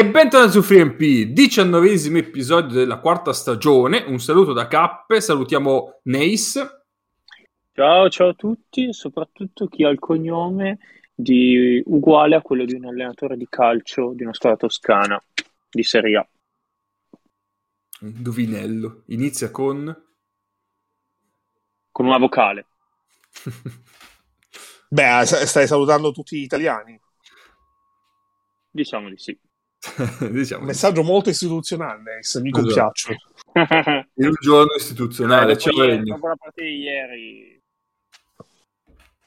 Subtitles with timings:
[0.00, 4.02] E bentornati su FreeMP, diciannovesimo episodio della quarta stagione.
[4.06, 6.58] Un saluto da Cappe, salutiamo Neis.
[7.74, 10.78] Ciao, ciao a tutti, soprattutto chi ha il cognome
[11.14, 15.22] di, uguale a quello di un allenatore di calcio di una squadra toscana
[15.68, 16.26] di Serie A.
[18.00, 19.84] Indovinello, inizia con...
[21.92, 22.68] Con una vocale.
[24.88, 26.98] Beh, stai salutando tutti gli italiani.
[28.70, 29.38] Diciamo di sì.
[30.30, 30.62] diciamo.
[30.62, 33.14] Un messaggio molto istituzionale, se mi compiaccio.
[33.54, 37.62] In un giorno istituzionale, ciao Dopo la partita di ieri.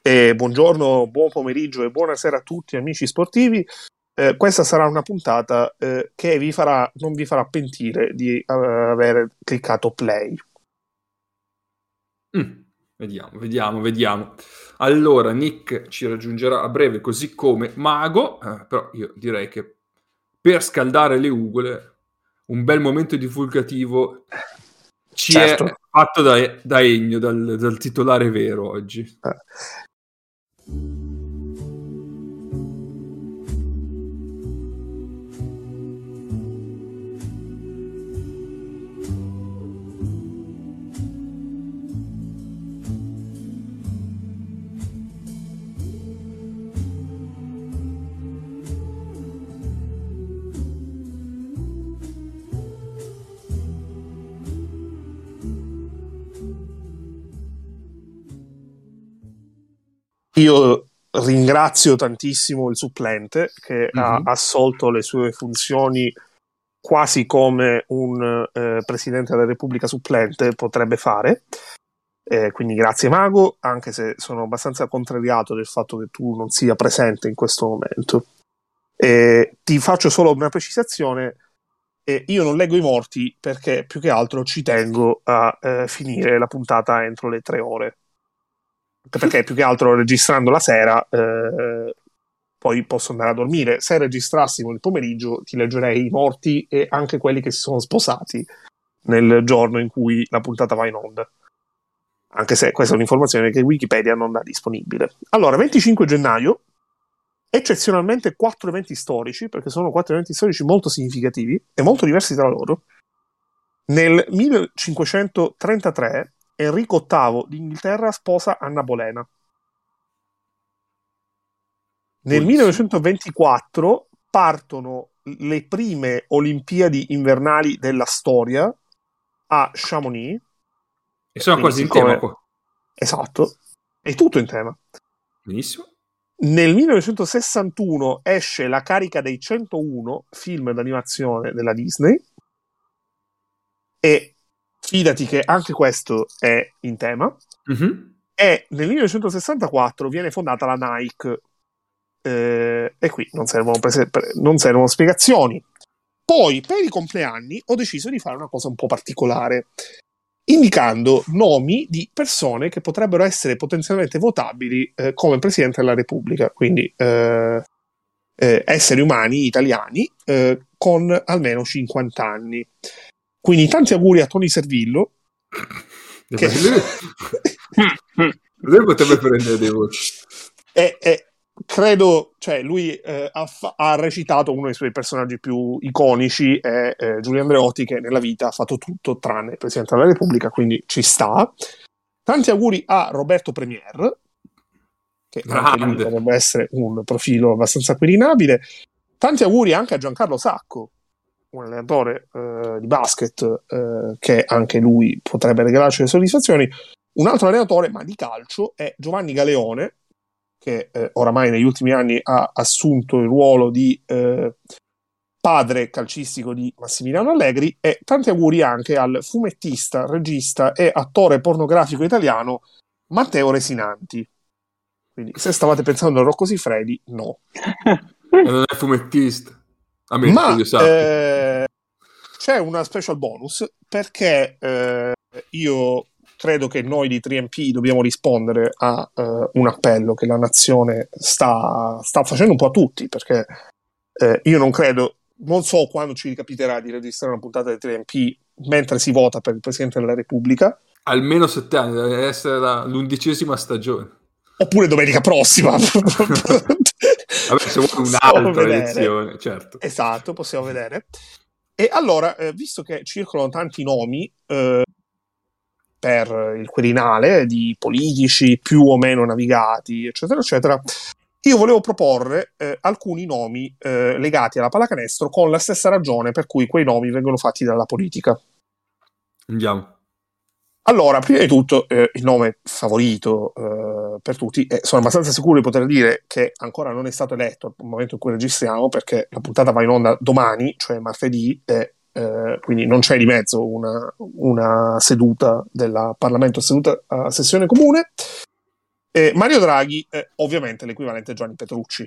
[0.00, 3.66] E buongiorno, buon pomeriggio e buonasera a tutti amici sportivi.
[4.16, 8.52] Eh, questa sarà una puntata eh, che vi farà, non vi farà pentire di uh,
[8.52, 10.36] aver cliccato play.
[12.36, 12.60] Mm,
[12.96, 14.34] vediamo, vediamo, vediamo.
[14.78, 19.78] Allora, Nick ci raggiungerà a breve, così come Mago, eh, però io direi che
[20.44, 22.00] per scaldare le ugole,
[22.48, 24.26] un bel momento divulgativo
[25.14, 25.64] ci certo.
[25.64, 29.00] è fatto da, da Egno, dal, dal, titolare vero oggi.
[29.22, 31.03] Eh.
[60.44, 60.88] Io
[61.24, 64.04] ringrazio tantissimo il supplente che mm-hmm.
[64.04, 64.28] ha mhm.
[64.28, 66.12] assolto le sue funzioni
[66.78, 71.44] quasi come un eh, presidente della Repubblica supplente potrebbe fare.
[72.22, 76.74] Eh, quindi grazie Mago, anche se sono abbastanza contrariato del fatto che tu non sia
[76.74, 78.26] presente in questo momento.
[78.94, 81.36] Eh, ti faccio solo una precisazione.
[82.26, 86.46] io non leggo i morti perché più che altro ci tengo a eh, finire la
[86.46, 87.96] puntata entro le tre ore
[89.08, 91.94] perché più che altro registrando la sera eh,
[92.64, 93.80] poi posso andare a dormire.
[93.80, 98.44] Se registrassimo il pomeriggio ti leggerei i morti e anche quelli che si sono sposati
[99.02, 101.28] nel giorno in cui la puntata va in onda.
[102.36, 105.10] Anche se questa è un'informazione che Wikipedia non dà disponibile.
[105.30, 106.62] Allora, 25 gennaio,
[107.50, 112.48] eccezionalmente quattro eventi storici, perché sono quattro eventi storici molto significativi e molto diversi tra
[112.48, 112.82] loro.
[113.86, 119.26] Nel 1533 Enrico VIII d'Inghilterra sposa Anna Bolena.
[122.26, 122.50] Nel Buonissimo.
[122.50, 128.72] 1924 partono le prime Olimpiadi invernali della storia
[129.46, 130.40] a Chamonix.
[131.32, 132.34] E sono quasi in tema qua.
[132.94, 133.58] Esatto,
[134.00, 134.76] è tutto in tema.
[135.42, 135.92] Benissimo.
[136.36, 142.22] Nel 1961 esce La carica dei 101, film d'animazione della Disney.
[144.00, 144.33] E
[144.86, 147.34] fidati che anche questo è in tema.
[147.72, 148.12] Mm-hmm.
[148.34, 151.40] E nel 1964 viene fondata la Nike.
[152.26, 155.62] Eh, e qui non servono, prese- non servono spiegazioni.
[156.24, 159.66] Poi, per i compleanni, ho deciso di fare una cosa un po' particolare,
[160.44, 166.92] indicando nomi di persone che potrebbero essere potenzialmente votabili eh, come Presidente della Repubblica, quindi
[166.96, 167.62] eh,
[168.36, 172.66] eh esseri umani italiani eh, con almeno 50 anni.
[173.44, 175.16] Quindi tanti auguri a Tony Servillo.
[176.26, 176.48] Che...
[178.56, 179.98] lui potrebbe prendere dei voti.
[180.72, 181.26] E, e,
[181.66, 183.46] credo, cioè, lui eh, ha,
[183.76, 188.46] ha, recitato uno dei suoi personaggi più iconici, è eh, Giulio Andreotti, che nella vita
[188.46, 191.52] ha fatto tutto tranne il Presidente della Repubblica, quindi ci sta.
[192.22, 194.20] Tanti auguri a Roberto Premier,
[195.28, 198.62] che potrebbe essere un profilo abbastanza quirinabile.
[199.18, 200.92] Tanti auguri anche a Giancarlo Sacco,
[201.54, 206.68] un allenatore eh, di basket eh, che anche lui potrebbe regalarci le soddisfazioni.
[207.14, 209.96] Un altro allenatore, ma di calcio, è Giovanni Galeone,
[210.58, 214.56] che eh, oramai negli ultimi anni ha assunto il ruolo di eh,
[215.40, 217.76] padre calcistico di Massimiliano Allegri.
[217.80, 222.62] E tanti auguri anche al fumettista, regista e attore pornografico italiano
[223.08, 224.28] Matteo Resinanti.
[225.12, 227.38] Quindi, se stavate pensando a Rocco Sifredi, no.
[228.30, 229.63] non è fumettista.
[230.08, 231.66] A me, Ma eh,
[232.36, 235.12] c'è una special bonus perché eh,
[235.50, 236.06] io
[236.36, 241.98] credo che noi di 3MP dobbiamo rispondere a uh, un appello che la nazione sta,
[242.02, 243.46] sta, facendo un po' a tutti, perché
[244.12, 248.36] eh, io non credo, non so quando ci ricapiterà di registrare una puntata di 3MP
[248.68, 250.78] mentre si vota per il Presidente della Repubblica.
[251.04, 254.10] Almeno sette anni, deve essere la, l'undicesima stagione.
[254.58, 255.76] Oppure domenica prossima.
[257.56, 259.80] Vabbè, se vuoi un'altra elezione, certo.
[259.80, 261.06] Esatto, possiamo vedere.
[261.74, 264.84] E allora, eh, visto che circolano tanti nomi eh,
[265.98, 270.80] per il Quirinale di politici più o meno navigati, eccetera, eccetera,
[271.40, 276.46] io volevo proporre eh, alcuni nomi eh, legati alla pallacanestro con la stessa ragione per
[276.46, 278.38] cui quei nomi vengono fatti dalla politica.
[279.46, 279.94] Andiamo.
[280.86, 285.56] Allora, prima di tutto, eh, il nome favorito eh, per tutti, e sono abbastanza sicuro
[285.56, 289.28] di poter dire che ancora non è stato eletto al momento in cui registriamo, perché
[289.30, 293.66] la puntata va in onda domani, cioè martedì, e eh, quindi non c'è di mezzo
[293.66, 298.10] una, una seduta del Parlamento, seduta a sessione comune.
[299.34, 302.04] Mario Draghi è ovviamente l'equivalente Gianni Petrucci.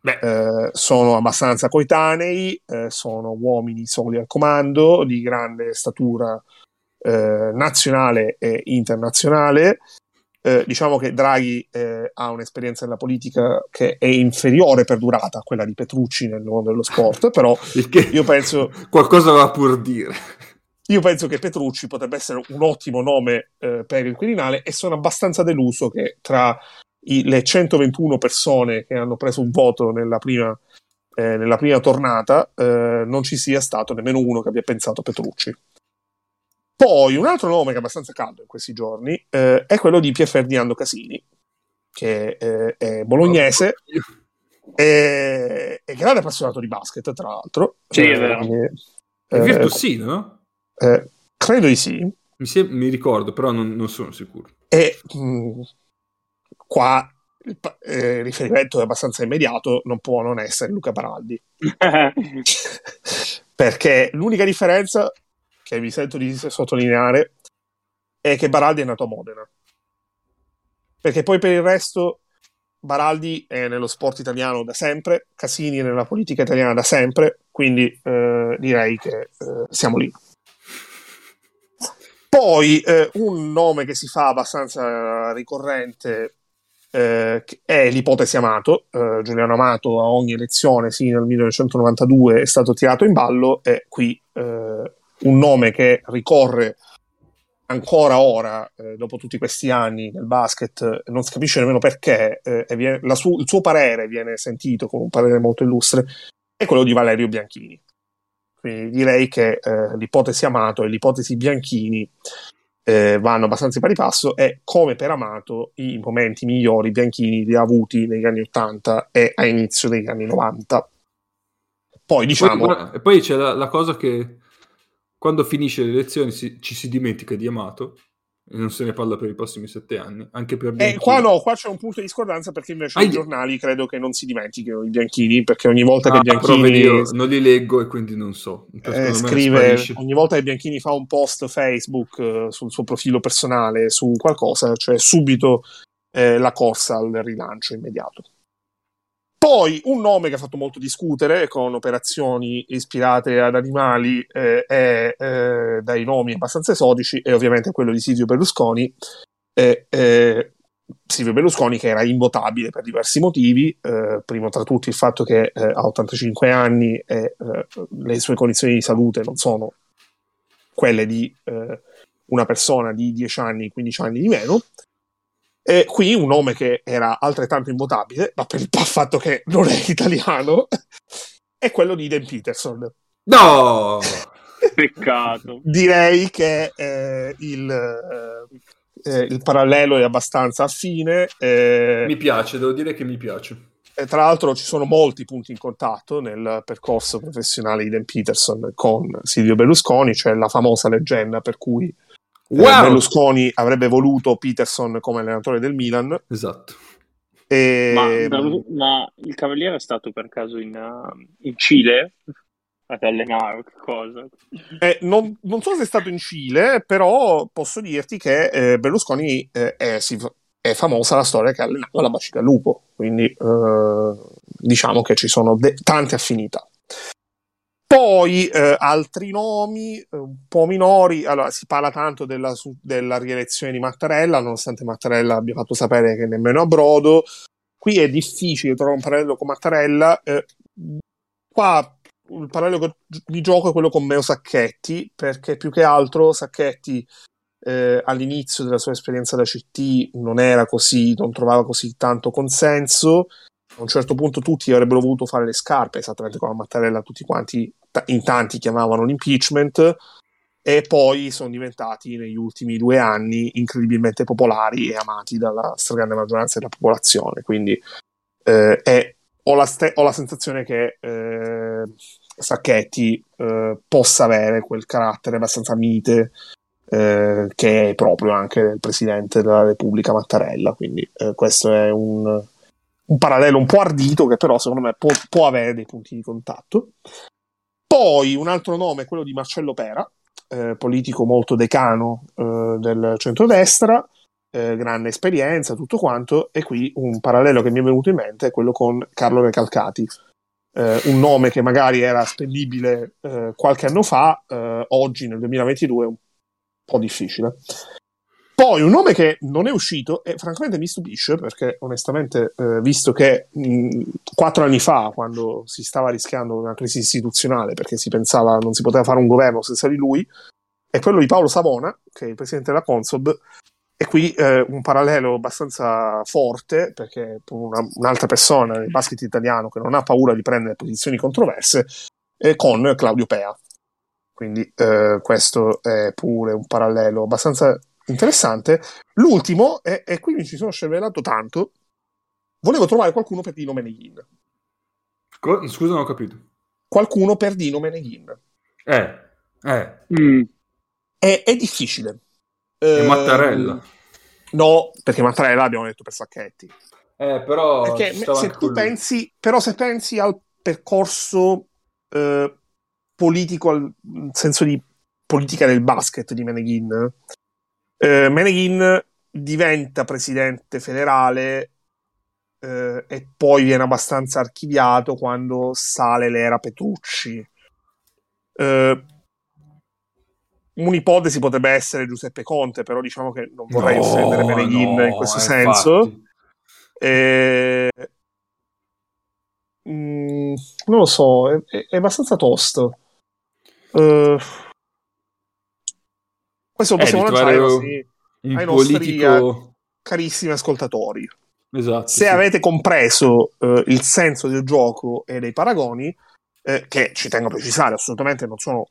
[0.00, 6.40] Eh, sono abbastanza coetanei, eh, sono uomini soli al comando, di grande statura
[7.04, 9.78] eh, nazionale e internazionale.
[10.40, 15.42] Eh, diciamo che Draghi eh, ha un'esperienza nella politica che è inferiore per durata a
[15.42, 17.56] quella di Petrucci nel mondo dello sport, però
[18.12, 18.70] io penso...
[18.90, 20.14] Qualcosa va pur dire.
[20.88, 24.94] Io penso che Petrucci potrebbe essere un ottimo nome eh, per il Quirinale e sono
[24.94, 26.58] abbastanza deluso che tra
[27.06, 30.58] i, le 121 persone che hanno preso un voto nella prima,
[31.14, 35.04] eh, nella prima tornata eh, non ci sia stato nemmeno uno che abbia pensato a
[35.04, 35.54] Petrucci.
[36.76, 40.10] Poi un altro nome che è abbastanza caldo in questi giorni eh, è quello di
[40.10, 41.22] Pier Ferdinando Casini,
[41.90, 43.76] che eh, è bolognese
[44.74, 47.76] e è grande appassionato di basket, tra l'altro.
[47.88, 48.40] Sì, è vero.
[48.42, 48.72] Eh,
[49.26, 50.44] è virtuosino, no?
[50.76, 52.12] Eh, credo di sì.
[52.36, 54.48] Mi, sem- mi ricordo, però non, non sono sicuro.
[54.68, 55.60] E mh, mm,
[56.66, 57.08] qua
[57.46, 61.40] il eh, riferimento è abbastanza immediato, non può non essere Luca Baraldi.
[63.54, 65.12] Perché l'unica differenza
[65.64, 67.32] che mi sento di sottolineare
[68.20, 69.48] è che Baraldi è nato a Modena.
[71.00, 72.20] Perché poi per il resto
[72.78, 77.98] Baraldi è nello sport italiano da sempre, Casini è nella politica italiana da sempre, quindi
[78.02, 79.28] eh, direi che eh,
[79.70, 80.12] siamo lì.
[82.28, 86.34] Poi eh, un nome che si fa abbastanza ricorrente
[86.90, 88.86] eh, è l'ipotesi Amato.
[88.90, 93.86] Eh, Giuliano Amato a ogni elezione, sì, nel 1992 è stato tirato in ballo e
[93.88, 94.92] qui eh,
[95.24, 96.76] un nome che ricorre
[97.66, 102.66] ancora ora, eh, dopo tutti questi anni nel basket, non si capisce nemmeno perché, eh,
[102.76, 106.04] viene, su- il suo parere viene sentito come un parere molto illustre,
[106.56, 107.80] è quello di Valerio Bianchini.
[108.60, 112.08] Quindi direi che eh, l'ipotesi Amato e l'ipotesi Bianchini
[112.82, 117.60] eh, vanno abbastanza pari passo e come per Amato i momenti migliori Bianchini li ha
[117.60, 120.88] avuti negli anni 80 e a inizio degli anni 90.
[122.06, 122.64] Poi diciamo...
[122.64, 124.38] E poi, poi c'è la, la cosa che
[125.24, 127.96] quando finisce le elezioni si, ci si dimentica di Amato
[128.46, 130.28] e non se ne parla per i prossimi sette anni.
[130.32, 133.08] Anche per eh, qua no, qua c'è un punto di discordanza perché invece ah, i
[133.08, 137.10] giornali credo che non si dimentichino i bianchini perché ogni volta ah, che Bianchini io
[137.12, 138.66] non li leggo e quindi non so.
[138.82, 143.88] Eh, scrive ogni volta che Bianchini fa un post Facebook eh, sul suo profilo personale
[143.88, 145.62] su qualcosa, cioè subito
[146.10, 148.24] eh, la corsa al rilancio immediato.
[149.44, 155.80] Poi un nome che ha fatto molto discutere con operazioni ispirate ad animali eh, eh,
[155.82, 158.90] dai nomi abbastanza esotici è ovviamente quello di Silvio Berlusconi.
[159.52, 159.86] Eh,
[161.06, 165.52] Silvio Berlusconi che era invotabile per diversi motivi, eh, primo tra tutti il fatto che
[165.54, 167.66] eh, ha 85 anni e eh,
[167.98, 169.74] le sue condizioni di salute non sono
[170.72, 171.30] quelle di
[172.28, 174.58] una persona di 10 anni, 15 anni di meno,
[175.66, 179.82] e qui un nome che era altrettanto imvotabile, ma per il fatto che non è
[179.88, 180.68] italiano,
[181.56, 182.86] è quello di Dan Peterson.
[183.24, 183.98] No!
[184.74, 185.60] Peccato.
[185.62, 191.28] Direi che eh, il, eh, eh, il, parallelo è abbastanza affine.
[191.38, 193.72] Eh, mi piace, devo dire che mi piace.
[193.94, 198.72] E tra l'altro ci sono molti punti in contatto nel percorso professionale di Dan Peterson
[198.74, 202.13] con Silvio Berlusconi, cioè la famosa leggenda per cui eh,
[202.62, 202.82] wow.
[202.82, 206.16] Berlusconi avrebbe voluto Peterson come allenatore del Milan.
[206.28, 206.74] Esatto.
[207.46, 207.92] E...
[207.94, 208.06] Ma,
[208.68, 212.14] ma, il Cavaliere è stato per caso in, uh, in Cile
[212.86, 214.26] ad allenare cosa?
[214.78, 219.48] Eh, non, non, so se è stato in Cile, però posso dirti che eh, Berlusconi
[219.52, 220.18] eh, è, si,
[220.60, 224.14] è, famosa la storia che ha allenato la Bacica Lupo, quindi eh,
[224.46, 226.66] diciamo che ci sono de- tante affinità.
[227.94, 233.18] Poi eh, altri nomi eh, un po' minori, allora si parla tanto della, su, della,
[233.18, 237.22] rielezione di Mattarella, nonostante Mattarella abbia fatto sapere che nemmeno a Brodo.
[237.78, 240.20] Qui è difficile trovare un parallelo con Mattarella.
[240.24, 240.44] Eh,
[241.48, 241.98] qua
[242.30, 247.06] il parallelo di gioco è quello con Meo Sacchetti, perché più che altro Sacchetti
[247.60, 253.26] eh, all'inizio della sua esperienza da CT non era così, non trovava così tanto consenso
[253.76, 257.24] a un certo punto tutti avrebbero voluto fare le scarpe, esattamente come a Mattarella tutti
[257.24, 257.72] quanti
[258.06, 259.96] in tanti chiamavano l'impeachment,
[260.66, 266.58] e poi sono diventati negli ultimi due anni incredibilmente popolari e amati dalla stragrande maggioranza
[266.58, 267.42] della popolazione.
[267.42, 267.78] Quindi
[268.44, 271.82] eh, è, ho, la ste- ho, la sensazione che eh,
[272.36, 276.30] Sacchetti eh, possa avere quel carattere abbastanza mite
[276.86, 280.72] eh, che è proprio anche del presidente della Repubblica Mattarella.
[280.72, 282.42] Quindi eh, questo è un,
[283.06, 286.22] un, parallelo un po' ardito che però secondo me può, può avere dei punti di
[286.22, 286.92] contatto.
[287.86, 290.08] Poi un altro nome è quello di Marcello Pera,
[290.48, 294.06] eh, politico molto decano eh, del centrodestra,
[294.50, 298.48] eh, grande esperienza, tutto quanto, e qui un parallelo che mi è venuto in mente
[298.48, 300.06] è quello con Carlo Recalcati,
[300.76, 306.04] eh, un nome che magari era spendibile eh, qualche anno fa, eh, oggi nel 2022
[306.04, 306.16] è un
[306.84, 307.56] po' difficile.
[308.54, 313.12] Poi un nome che non è uscito e francamente mi stupisce perché onestamente, eh, visto
[313.12, 313.48] che
[314.32, 318.82] quattro anni fa, quando si stava rischiando una crisi istituzionale perché si pensava non si
[318.82, 320.26] poteva fare un governo senza di lui,
[320.88, 323.36] è quello di Paolo Savona, che è il presidente della Consob,
[323.96, 329.80] e qui eh, un parallelo abbastanza forte perché una, un'altra persona nel basket italiano che
[329.80, 331.86] non ha paura di prendere posizioni controverse
[332.36, 333.56] è con Claudio Pea.
[334.32, 338.80] Quindi eh, questo è pure un parallelo abbastanza interessante.
[339.14, 341.72] L'ultimo, e, e qui mi ci sono scervellato tanto,
[342.60, 344.26] volevo trovare qualcuno per Dino Meneghin.
[345.38, 346.36] Co- scusa, non ho capito.
[346.88, 348.34] Qualcuno per Dino Meneghin.
[348.84, 349.18] Eh,
[349.62, 349.98] eh.
[350.18, 350.42] Mm.
[351.18, 352.20] È, è, difficile.
[352.78, 353.82] E eh, Mattarella.
[354.52, 356.70] No, perché Mattarella abbiamo detto per Sacchetti.
[357.16, 357.82] Eh, però...
[357.82, 361.68] Perché se tu pensi, però se pensi al percorso
[362.08, 362.54] eh,
[363.14, 363.92] politico, al
[364.32, 364.80] senso di
[365.26, 367.12] politica del basket di Meneghin,
[368.04, 371.70] eh, Meneghin diventa presidente federale
[372.60, 377.42] eh, e poi viene abbastanza archiviato quando sale l'era Petrucci.
[378.56, 379.04] Eh,
[380.74, 385.14] un'ipotesi potrebbe essere Giuseppe Conte, però diciamo che non vorrei no, offendere Meneghin no, in
[385.14, 386.20] questo senso.
[386.98, 387.88] E...
[389.88, 390.54] Mm,
[390.86, 392.98] non lo so, è, è abbastanza tosto.
[393.92, 394.36] Uh,
[396.74, 398.06] questo lo eh, possiamo lanciare così
[398.42, 399.26] un ai politico...
[399.26, 401.26] nostri carissimi ascoltatori.
[401.70, 402.30] Esatto, Se sì.
[402.30, 406.14] avete compreso uh, il senso del gioco e dei paragoni,
[406.62, 408.88] eh, che ci tengo a precisare, assolutamente non sono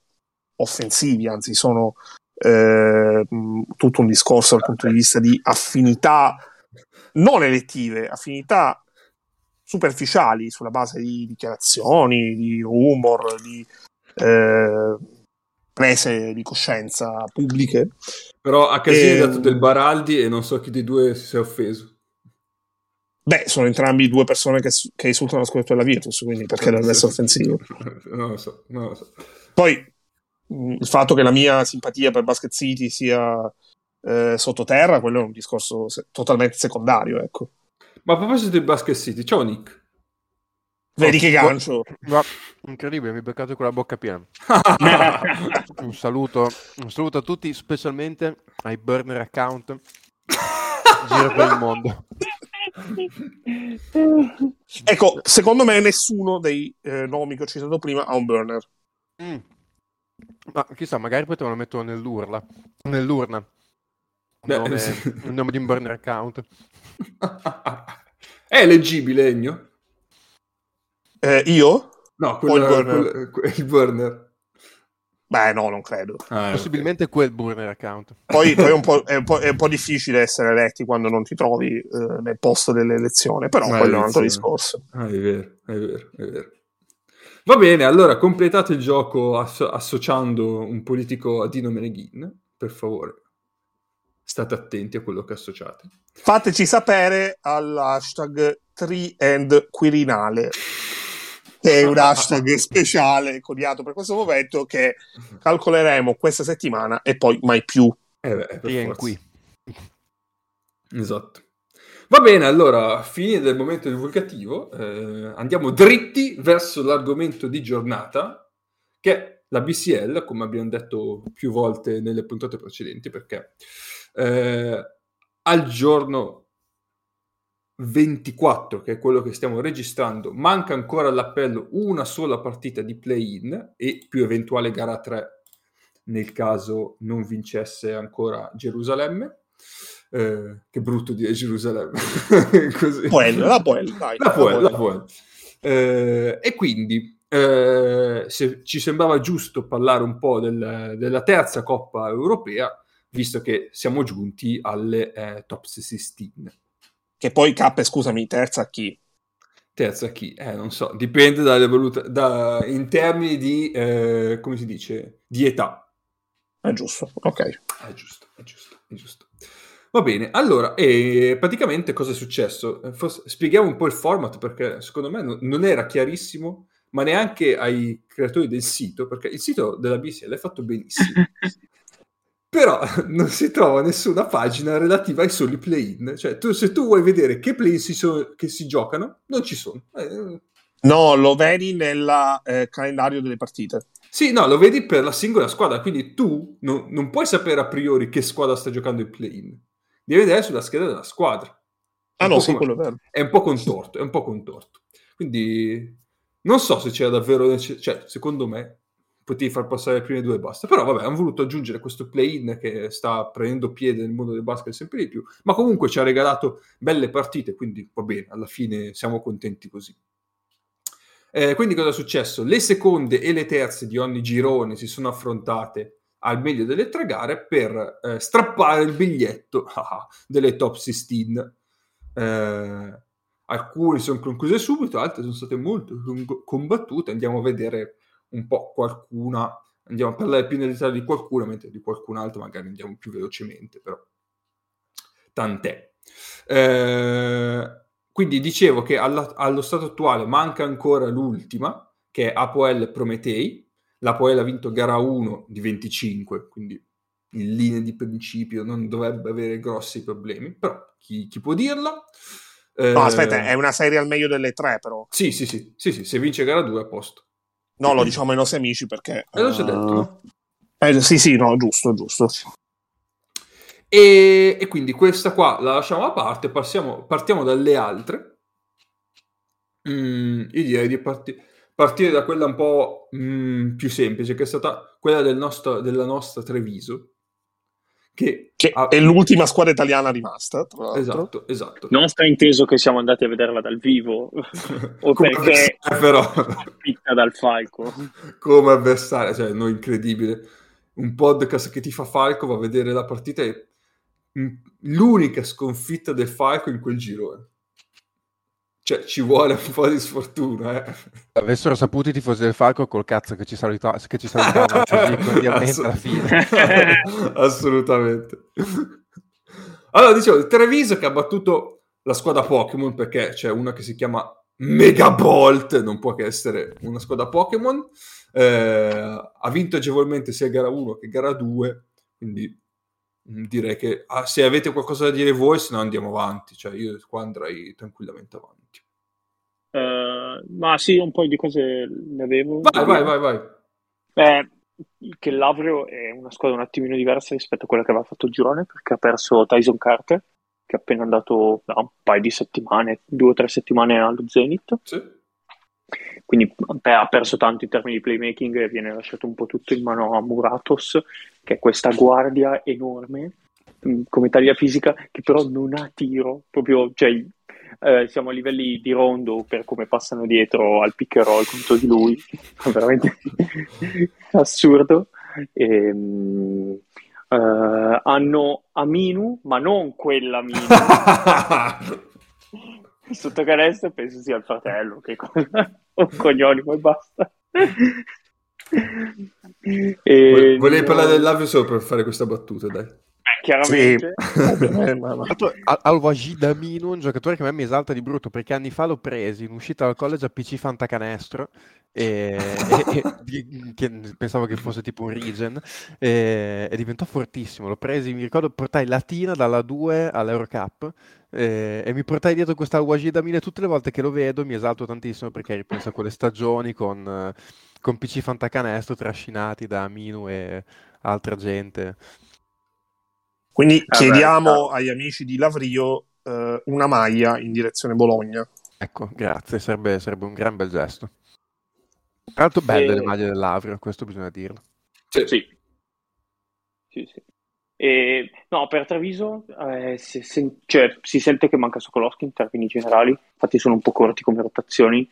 [0.57, 1.95] offensivi, anzi sono
[2.33, 3.25] eh,
[3.75, 6.37] tutto un discorso dal punto di vista di affinità
[7.13, 8.83] non elettive, affinità
[9.63, 13.65] superficiali sulla base di dichiarazioni, di rumor, di
[14.15, 14.97] eh,
[15.73, 17.89] prese di coscienza pubbliche.
[18.39, 21.39] Però a casino hai dato del Baraldi e non so chi dei due si è
[21.39, 21.97] offeso.
[23.25, 26.89] Beh, sono entrambi due persone che, che insultano la scuola della Virtus, quindi perché deve
[26.89, 27.57] essere offensivo?
[28.11, 29.13] Non lo so, non lo so.
[29.53, 29.93] Poi
[30.47, 33.51] il fatto che la mia simpatia per Basket City sia
[34.01, 37.51] eh, sottoterra, quello è un discorso se- totalmente secondario, ecco.
[38.03, 39.82] Ma a proposito di Basket City, ciao Nick.
[40.95, 41.83] Vedi che gancio.
[42.01, 42.21] Ma,
[42.67, 44.23] incredibile, mi hai beccato con la bocca piena.
[45.81, 46.47] un, saluto,
[46.77, 49.79] un saluto a tutti, specialmente ai burner account
[51.07, 52.05] giro per il mondo.
[54.83, 58.67] ecco, secondo me nessuno dei eh, nomi che ho citato prima ha un burner.
[59.21, 59.37] Mm.
[60.53, 62.43] Ma chissà, magari poi te lo metto nell'urla.
[62.83, 63.45] Nell'urna.
[64.45, 64.75] Il nome,
[65.23, 66.43] il nome di un burner account.
[68.47, 69.69] È leggibile, Egno?
[71.23, 71.89] Eh, io?
[72.17, 73.29] No, quello, il burner.
[73.29, 74.31] Quel, il burner.
[75.25, 76.17] Beh, no, non credo.
[76.27, 77.15] Ah, Possibilmente okay.
[77.15, 78.13] quel burner account.
[78.25, 81.33] Poi, poi è, un è, un è, un po', difficile essere eletti quando non ti
[81.33, 84.83] trovi eh, nel posto dell'elezione, però ah, quello è un altro discorso.
[84.91, 86.51] Ah, è vero, è vero, è vero.
[87.45, 93.13] Va bene, allora completate il gioco asso- associando un politico a Dino Meneghin, per favore.
[94.21, 95.87] State attenti a quello che associate.
[96.11, 100.49] Fateci sapere all'hashtag 3 and Quirinale
[101.69, 104.97] è un hashtag speciale coniato per questo momento che
[105.39, 107.89] calcoleremo questa settimana e poi mai più.
[108.19, 109.17] Eh beh, qui.
[110.91, 111.41] Esatto.
[112.09, 118.51] Va bene, allora, fine del momento divulgativo, eh, andiamo dritti verso l'argomento di giornata,
[118.99, 123.53] che è la BCL, come abbiamo detto più volte nelle puntate precedenti, perché
[124.13, 124.83] eh,
[125.43, 126.42] al giorno
[127.75, 133.73] 24, che è quello che stiamo registrando, manca ancora all'appello una sola partita di play-in
[133.75, 135.43] e più eventuale gara 3
[136.05, 139.37] nel caso non vincesse ancora Gerusalemme.
[140.09, 141.99] Eh, che brutto dire Gerusalemme.
[142.77, 143.07] Così.
[143.07, 144.17] Poel, la Poel, dai.
[144.17, 145.05] La Poel, la Poel.
[145.59, 152.09] Eh, e quindi eh, se ci sembrava giusto parlare un po' del, della terza Coppa
[152.09, 152.69] Europea,
[153.09, 156.61] visto che siamo giunti alle eh, top 16.
[157.23, 158.99] Che poi K, scusami, terza a chi?
[159.73, 160.33] Terza chi?
[160.33, 163.71] Eh, non so, dipende dalle valut- da, in termini di,
[164.41, 165.89] come si dice, di età.
[166.59, 167.43] È giusto, ok.
[167.87, 169.27] È giusto, è giusto, è giusto.
[169.91, 172.81] Va bene, allora, e praticamente cosa è successo?
[172.81, 177.03] Eh, forse, spieghiamo un po' il format perché secondo me no, non era chiarissimo, ma
[177.03, 181.23] neanche ai creatori del sito, perché il sito della BCL è fatto benissimo.
[182.53, 186.13] Però non si trova nessuna pagina relativa ai soli play-in.
[186.15, 189.55] Cioè, tu, se tu vuoi vedere che play-in si, so, che si giocano, non ci
[189.55, 189.81] sono.
[189.95, 190.39] Eh,
[190.81, 193.87] no, lo vedi nel eh, calendario delle partite.
[194.09, 197.65] Sì, no, lo vedi per la singola squadra, quindi tu non, non puoi sapere a
[197.65, 199.57] priori che squadra sta giocando il play-in
[200.03, 201.57] devi vedere sulla scheda della squadra.
[202.17, 202.97] Ah no, sì, quello è vero.
[203.09, 204.81] È un po' contorto, è un po' contorto.
[205.15, 206.01] Quindi
[206.41, 208.82] non so se c'era davvero cioè, secondo me
[209.23, 210.67] potevi far passare le prime due e basta.
[210.67, 214.73] Però vabbè, hanno voluto aggiungere questo play-in che sta prendendo piede nel mondo del basket
[214.73, 218.93] sempre di più, ma comunque ci ha regalato belle partite, quindi va bene, alla fine
[218.93, 219.95] siamo contenti così.
[221.35, 222.43] Eh, quindi cosa è successo?
[222.43, 227.05] Le seconde e le terze di ogni girone si sono affrontate al meglio delle tre
[227.05, 231.33] gare per eh, strappare il biglietto ah, delle top 16.
[232.13, 233.01] Eh,
[233.45, 235.95] alcune sono concluse subito, altre sono state molto
[236.45, 237.11] combattute.
[237.11, 237.95] Andiamo a vedere
[238.33, 239.51] un po' qualcuna,
[239.85, 243.11] andiamo a parlare più nel dettaglio di qualcuna, mentre di qualcun altro magari andiamo più
[243.11, 243.99] velocemente, però
[245.31, 245.91] tant'è.
[246.45, 247.67] Eh,
[248.11, 253.67] quindi dicevo che alla, allo stato attuale manca ancora l'ultima, che è Apoel Prometei,
[253.99, 256.85] la Poel ha vinto gara 1 di 25, quindi
[257.35, 262.03] in linea di principio non dovrebbe avere grossi problemi, però chi, chi può dirlo?
[262.75, 265.07] Eh, no, aspetta, è una serie al meglio delle tre, però.
[265.09, 267.25] Sì, sì, sì, sì, sì se vince gara 2 a posto.
[267.77, 269.25] No, lo diciamo ai nostri amici perché...
[269.31, 270.21] Eh, l'ho già detto, no?
[270.77, 272.27] Eh, sì, sì, no, giusto, giusto.
[273.87, 278.39] E, e, quindi questa qua la lasciamo a parte, passiamo, partiamo dalle altre.
[279.89, 284.45] Mm, io direi di partire partire da quella un po' mm, più semplice, che è
[284.45, 287.12] stata quella del nostro, della nostra Treviso.
[288.15, 288.89] Che, che ha...
[288.89, 290.67] è l'ultima squadra italiana rimasta.
[290.95, 291.87] Esatto, esatto.
[291.89, 294.29] Non sta inteso che siamo andati a vederla dal vivo,
[295.01, 296.21] o perché è però
[296.77, 297.91] fitta dal Falco.
[298.39, 300.47] Come avversario, cioè, no, incredibile.
[300.95, 303.67] Un podcast che ti fa Falco va a vedere la partita e
[304.81, 307.47] l'unica sconfitta del Falco in quel girone.
[308.83, 310.93] Cioè, ci vuole un po' di sfortuna, eh.
[311.33, 315.25] Avessero saputo i tifosi del Falco col cazzo che ci, salita- che ci salutavano così
[315.25, 317.01] cordialmente Ass- alla fine.
[317.35, 318.49] Assolutamente.
[319.91, 324.29] Allora, dicevo, Treviso che ha battuto la squadra Pokémon perché c'è una che si chiama
[324.57, 327.87] Megabolt, non può che essere una squadra Pokémon.
[328.33, 331.85] Eh, ha vinto agevolmente sia gara 1 che gara 2,
[332.17, 332.61] quindi
[333.29, 336.55] Mm, direi che ah, se avete qualcosa da dire voi, se no andiamo avanti.
[336.55, 338.62] Cioè, io qua andrei tranquillamente avanti.
[339.73, 342.61] Uh, ma sì, un po' di cose ne avevo.
[342.61, 343.39] Vai, vai, vai, vai.
[344.13, 344.49] Beh,
[345.17, 348.31] che l'Avrio è una squadra un attimino diversa rispetto a quella che aveva fatto il
[348.31, 350.19] girone, perché ha perso Tyson Carter,
[350.65, 354.77] che è appena andato da un paio di settimane, due o tre settimane allo Zenith.
[354.83, 355.21] Sì
[356.25, 359.73] quindi beh, ha perso tanto in termini di playmaking e viene lasciato un po' tutto
[359.73, 360.99] in mano a Muratos,
[361.43, 363.33] che è questa guardia enorme
[363.87, 367.23] mm, come taglia fisica, che però non ha tiro, proprio, cioè,
[367.79, 371.75] eh, siamo a livelli di rondo per come passano dietro al pick and roll contro
[371.75, 372.17] di lui,
[372.71, 373.17] veramente
[374.33, 375.07] assurdo.
[375.51, 376.77] E, um,
[377.27, 380.59] uh, hanno Aminu, ma non quella Aminu.
[383.13, 387.31] sotto canestro penso sia il fratello che cosa o cognome e basta
[390.01, 390.87] e, volevi no...
[390.87, 393.02] parlare dell'avio solo per fare questa battuta dai eh,
[393.41, 394.99] chiaramente sì.
[395.81, 399.43] Al-Wajid un giocatore che a me mi esalta di brutto perché anni fa l'ho preso
[399.43, 401.49] in uscita dal college a PC Fantacanestro
[401.91, 402.37] e,
[402.93, 405.59] e, e che pensavo che fosse tipo un regen
[405.99, 410.93] e, e diventò fortissimo l'ho preso mi ricordo portai Latina dalla 2 all'Eurocup
[411.29, 414.53] eh, e mi portai dietro questa Wajid Amine tutte le volte che lo vedo mi
[414.53, 417.33] esalto tantissimo perché ripenso a quelle stagioni con,
[417.81, 420.63] con PC Fantacanestro trascinati da Aminu e
[421.01, 421.95] altra gente.
[423.53, 428.45] Quindi ah, chiediamo beh, agli amici di Lavrio eh, una maglia in direzione Bologna.
[428.77, 431.11] Ecco, grazie, sarebbe, sarebbe un gran bel gesto.
[432.33, 432.95] Tra l'altro belle e...
[432.95, 434.61] le maglie dell'Avrio, questo bisogna dirlo.
[435.07, 435.27] Sì.
[435.27, 435.57] sì.
[436.89, 437.23] sì, sì.
[437.75, 442.65] E, no, per Treviso eh, si, si, cioè, si, sente che manca Sokolowski in termini
[442.65, 445.07] generali, infatti sono un po' corti come rotazioni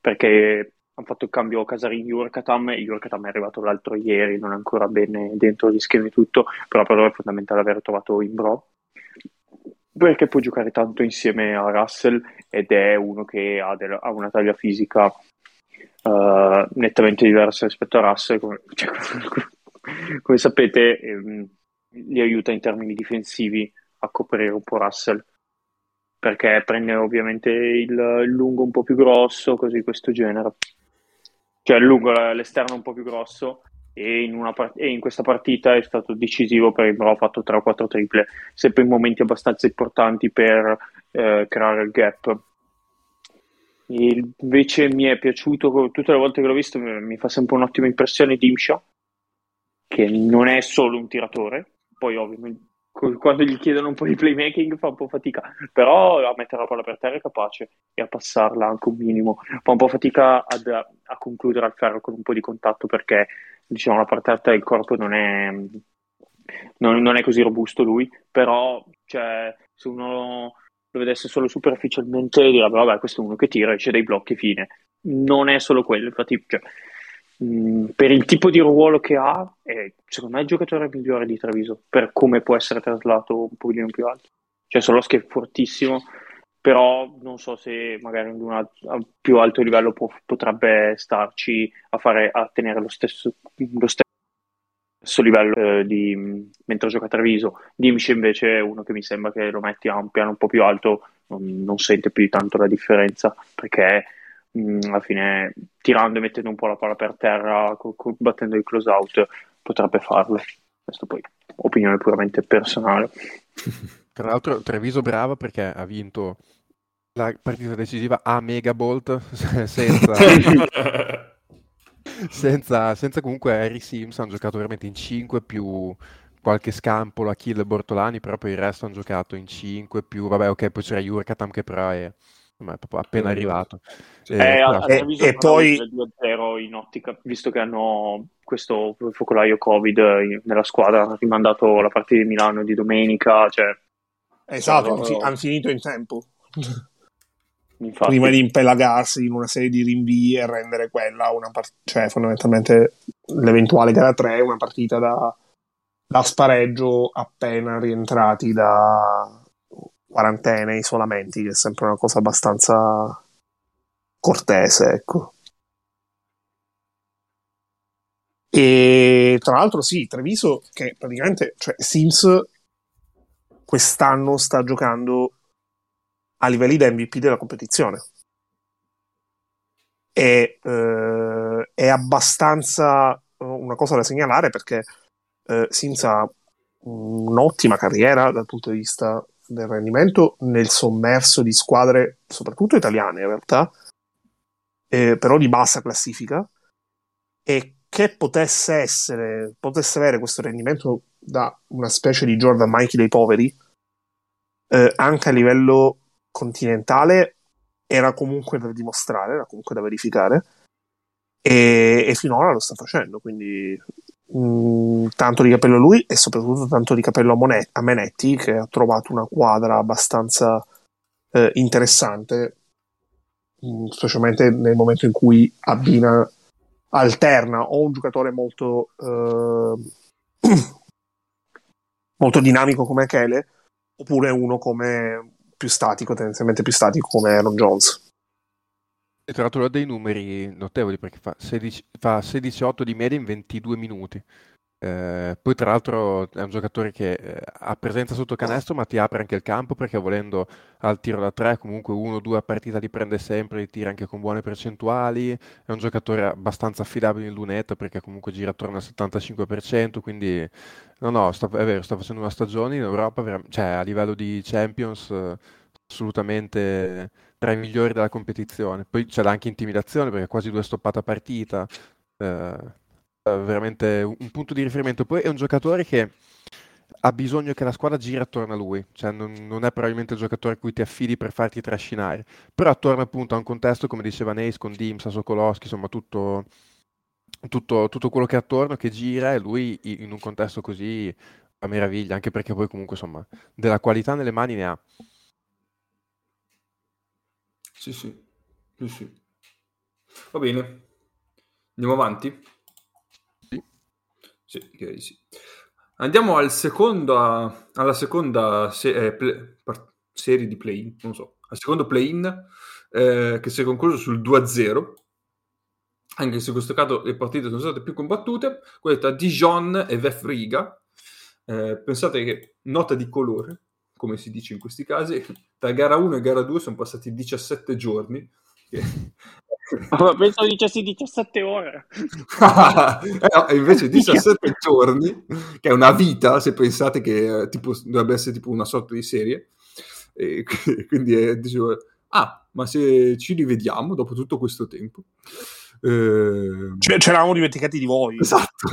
[0.00, 4.88] perché hanno fatto il cambio Casarini-Jurkatam e Jurkatam è arrivato l'altro ieri, non è ancora
[4.88, 8.68] bene dentro gli schemi e tutto, però per loro è fondamentale aver trovato Imbro
[9.96, 14.30] perché può giocare tanto insieme a Russell ed è uno che ha, del, ha una
[14.30, 18.90] taglia fisica uh, nettamente diversa rispetto a Russell, come, cioè,
[20.20, 21.48] come sapete ehm,
[21.90, 25.22] li aiuta in termini difensivi a coprire un po' Russell
[26.18, 30.56] perché prende ovviamente il, il lungo un po' più grosso, così questo genere.
[31.66, 35.74] Cioè il lungo, l'esterno un po' più grosso e in, part- e in, questa partita
[35.74, 39.66] è stato decisivo per il ha fatto 3 o 4 triple, sempre in momenti abbastanza
[39.66, 40.78] importanti per
[41.10, 42.38] eh, creare il gap.
[43.88, 47.88] E invece mi è piaciuto, tutte le volte che l'ho visto mi fa sempre un'ottima
[47.88, 48.80] impressione di Imsha,
[49.88, 51.66] che non è solo un tiratore,
[51.98, 52.60] poi ovviamente
[53.18, 56.68] quando gli chiedono un po' di playmaking fa un po' fatica, però a mettere la
[56.68, 59.36] palla per terra è capace e a passarla anche un minimo.
[59.62, 63.28] Fa un po' fatica ad, a concludere al ferro con un po' di contatto perché
[63.66, 65.50] diciamo la parte alta del corpo non è,
[66.78, 70.54] non, non è così robusto lui, però cioè, se uno
[70.90, 74.68] lo vedesse solo superficialmente direbbe vabbè questo è uno che tira, esce dai blocchi, fine.
[75.08, 76.60] Non è solo quello, infatti cioè,
[77.42, 81.36] Mm, per il tipo di ruolo che ha, è secondo me il giocatore migliore di
[81.36, 84.30] Treviso per come può essere traslato un pochino più alto.
[84.66, 86.02] Cioè, Soloschi è fortissimo,
[86.60, 88.66] però non so se magari ad un
[89.20, 95.80] più alto livello può, potrebbe starci a, fare, a tenere lo stesso, lo stesso livello
[95.80, 97.60] eh, di, mentre gioca a Treviso.
[97.74, 100.48] Dimci invece è uno che mi sembra che lo metti a un piano un po'
[100.48, 104.04] più alto, non, non sente più tanto la differenza perché
[104.56, 108.56] mh, alla fine tirando e mettendo un po' la palla per terra, co- co- battendo
[108.56, 109.26] il close out,
[109.62, 110.40] potrebbe farlo.
[110.84, 111.20] Questo poi
[111.56, 113.10] opinione puramente personale.
[114.12, 116.36] Tra l'altro Treviso brava perché ha vinto
[117.14, 119.20] la partita decisiva a Megabolt
[119.66, 120.14] senza,
[122.30, 125.94] senza, senza comunque Harry Sims hanno giocato veramente in 5 più
[126.40, 130.28] qualche scampolo a Kill e Bortolani però poi il resto hanno giocato in 5 più
[130.28, 132.12] vabbè ok poi c'era Jurkatam che però è
[132.58, 133.80] ma è proprio appena arrivato.
[134.26, 139.98] Eh, eh, e, e poi 2-0 in ottica, visto che hanno questo focolaio Covid
[140.44, 143.48] nella squadra, hanno rimandato la partita di Milano di domenica.
[143.48, 143.76] Cioè,
[144.46, 146.22] esatto, cioè, hanno finito in tempo.
[147.78, 148.08] Infatti.
[148.08, 152.94] Prima di impelagarsi in una serie di rinvii e rendere quella una partita, cioè fondamentalmente
[153.34, 155.36] l'eventuale gara 3 una partita da,
[156.06, 159.42] da spareggio appena rientrati da,
[160.16, 163.22] quarantene, isolamenti, che è sempre una cosa abbastanza
[164.20, 165.32] cortese, ecco.
[168.50, 172.26] E tra l'altro sì, Treviso che praticamente, cioè Sims
[173.64, 175.32] quest'anno sta giocando
[176.38, 177.98] a livelli da MVP della competizione.
[180.12, 184.82] E, eh, è abbastanza una cosa da segnalare perché
[185.44, 186.28] eh, Sims ha
[186.78, 193.26] un'ottima carriera dal punto di vista del rendimento nel sommerso di squadre, soprattutto italiane in
[193.26, 193.70] realtà,
[194.88, 196.48] eh, però di bassa classifica,
[197.42, 203.08] e che potesse essere, potesse avere questo rendimento da una specie di Jordan Mikey dei
[203.08, 203.54] poveri,
[204.68, 205.98] eh, anche a livello
[206.30, 207.36] continentale,
[207.86, 210.44] era comunque da dimostrare, era comunque da verificare,
[211.40, 213.80] e, e finora lo sta facendo, quindi
[214.34, 218.36] mm, tanto di capello a lui e soprattutto tanto di capello a, Monet- a Menetti
[218.36, 220.64] che ha trovato una quadra abbastanza
[221.30, 222.56] eh, interessante
[223.60, 226.28] mh, mm, specialmente nel momento in cui abbina
[226.90, 229.74] alterna o un giocatore molto eh,
[232.18, 233.46] molto dinamico come Chele
[233.96, 238.05] oppure uno come più statico tendenzialmente più statico come Aaron Jones
[239.28, 243.24] e tra l'altro ha dei numeri notevoli perché fa 16, fa 16-8 di media in
[243.24, 244.22] 22 minuti.
[244.78, 248.98] Eh, poi tra l'altro è un giocatore che eh, ha presenza sotto canestro ma ti
[248.98, 250.46] apre anche il campo perché volendo
[250.80, 253.88] al tiro da 3 comunque uno o due a partita li prende sempre, li tira
[253.88, 258.76] anche con buone percentuali, è un giocatore abbastanza affidabile in lunetta perché comunque gira attorno
[258.76, 260.48] al 75%, quindi
[261.00, 264.40] no no, sta, è vero, sta facendo una stagione in Europa, cioè a livello di
[264.44, 265.10] Champions
[265.88, 267.10] assolutamente
[267.46, 268.84] tra i migliori della competizione.
[268.84, 271.64] Poi c'è anche intimidazione perché quasi due stoppate a partita.
[272.16, 272.56] Eh,
[273.22, 275.04] veramente un punto di riferimento.
[275.04, 276.10] Poi è un giocatore che
[277.00, 280.20] ha bisogno che la squadra giri attorno a lui, cioè non, non, è probabilmente il
[280.20, 284.02] giocatore a cui ti affidi per farti trascinare, però attorno appunto a un contesto come
[284.02, 286.46] diceva Neis con Dimsa, Sokolowski, insomma tutto,
[287.48, 291.14] tutto, tutto, quello che è attorno, che gira e lui in un contesto così
[291.58, 294.78] fa meraviglia, anche perché poi comunque insomma della qualità nelle mani ne ha.
[297.78, 298.12] Sì, sì,
[298.76, 299.12] sì, sì.
[300.32, 300.60] Va bene.
[301.76, 302.38] Andiamo avanti?
[303.38, 303.62] Sì.
[304.44, 305.18] Sì, direi sì.
[305.96, 307.16] Andiamo al secondo,
[307.74, 309.56] alla seconda se, eh, play,
[310.12, 312.24] serie di play-in, non so, al secondo play-in
[312.90, 314.94] eh, che si è concluso sul 2-0
[316.18, 319.98] anche se in questo caso le partite sono state più combattute, quella tra Dijon e
[319.98, 320.80] Vef Riga.
[321.44, 323.62] Eh, pensate che nota di colore,
[323.96, 325.24] come si dice in questi casi,
[325.58, 328.28] tra gara 1 e gara 2 sono passati 17 giorni.
[329.90, 331.86] Oh, penso dicessi 17 ore.
[333.48, 335.24] eh invece 17 giorni,
[335.60, 339.02] che è una vita, se pensate che eh, tipo, dovrebbe essere tipo una sorta di
[339.02, 339.50] serie.
[340.14, 340.44] E
[340.88, 341.76] quindi eh, dicevo,
[342.08, 345.04] ah, ma se ci rivediamo dopo tutto questo tempo.
[345.82, 346.74] Eh...
[346.78, 348.18] Ce l'avamo dimenticati di voi.
[348.18, 348.68] Esatto.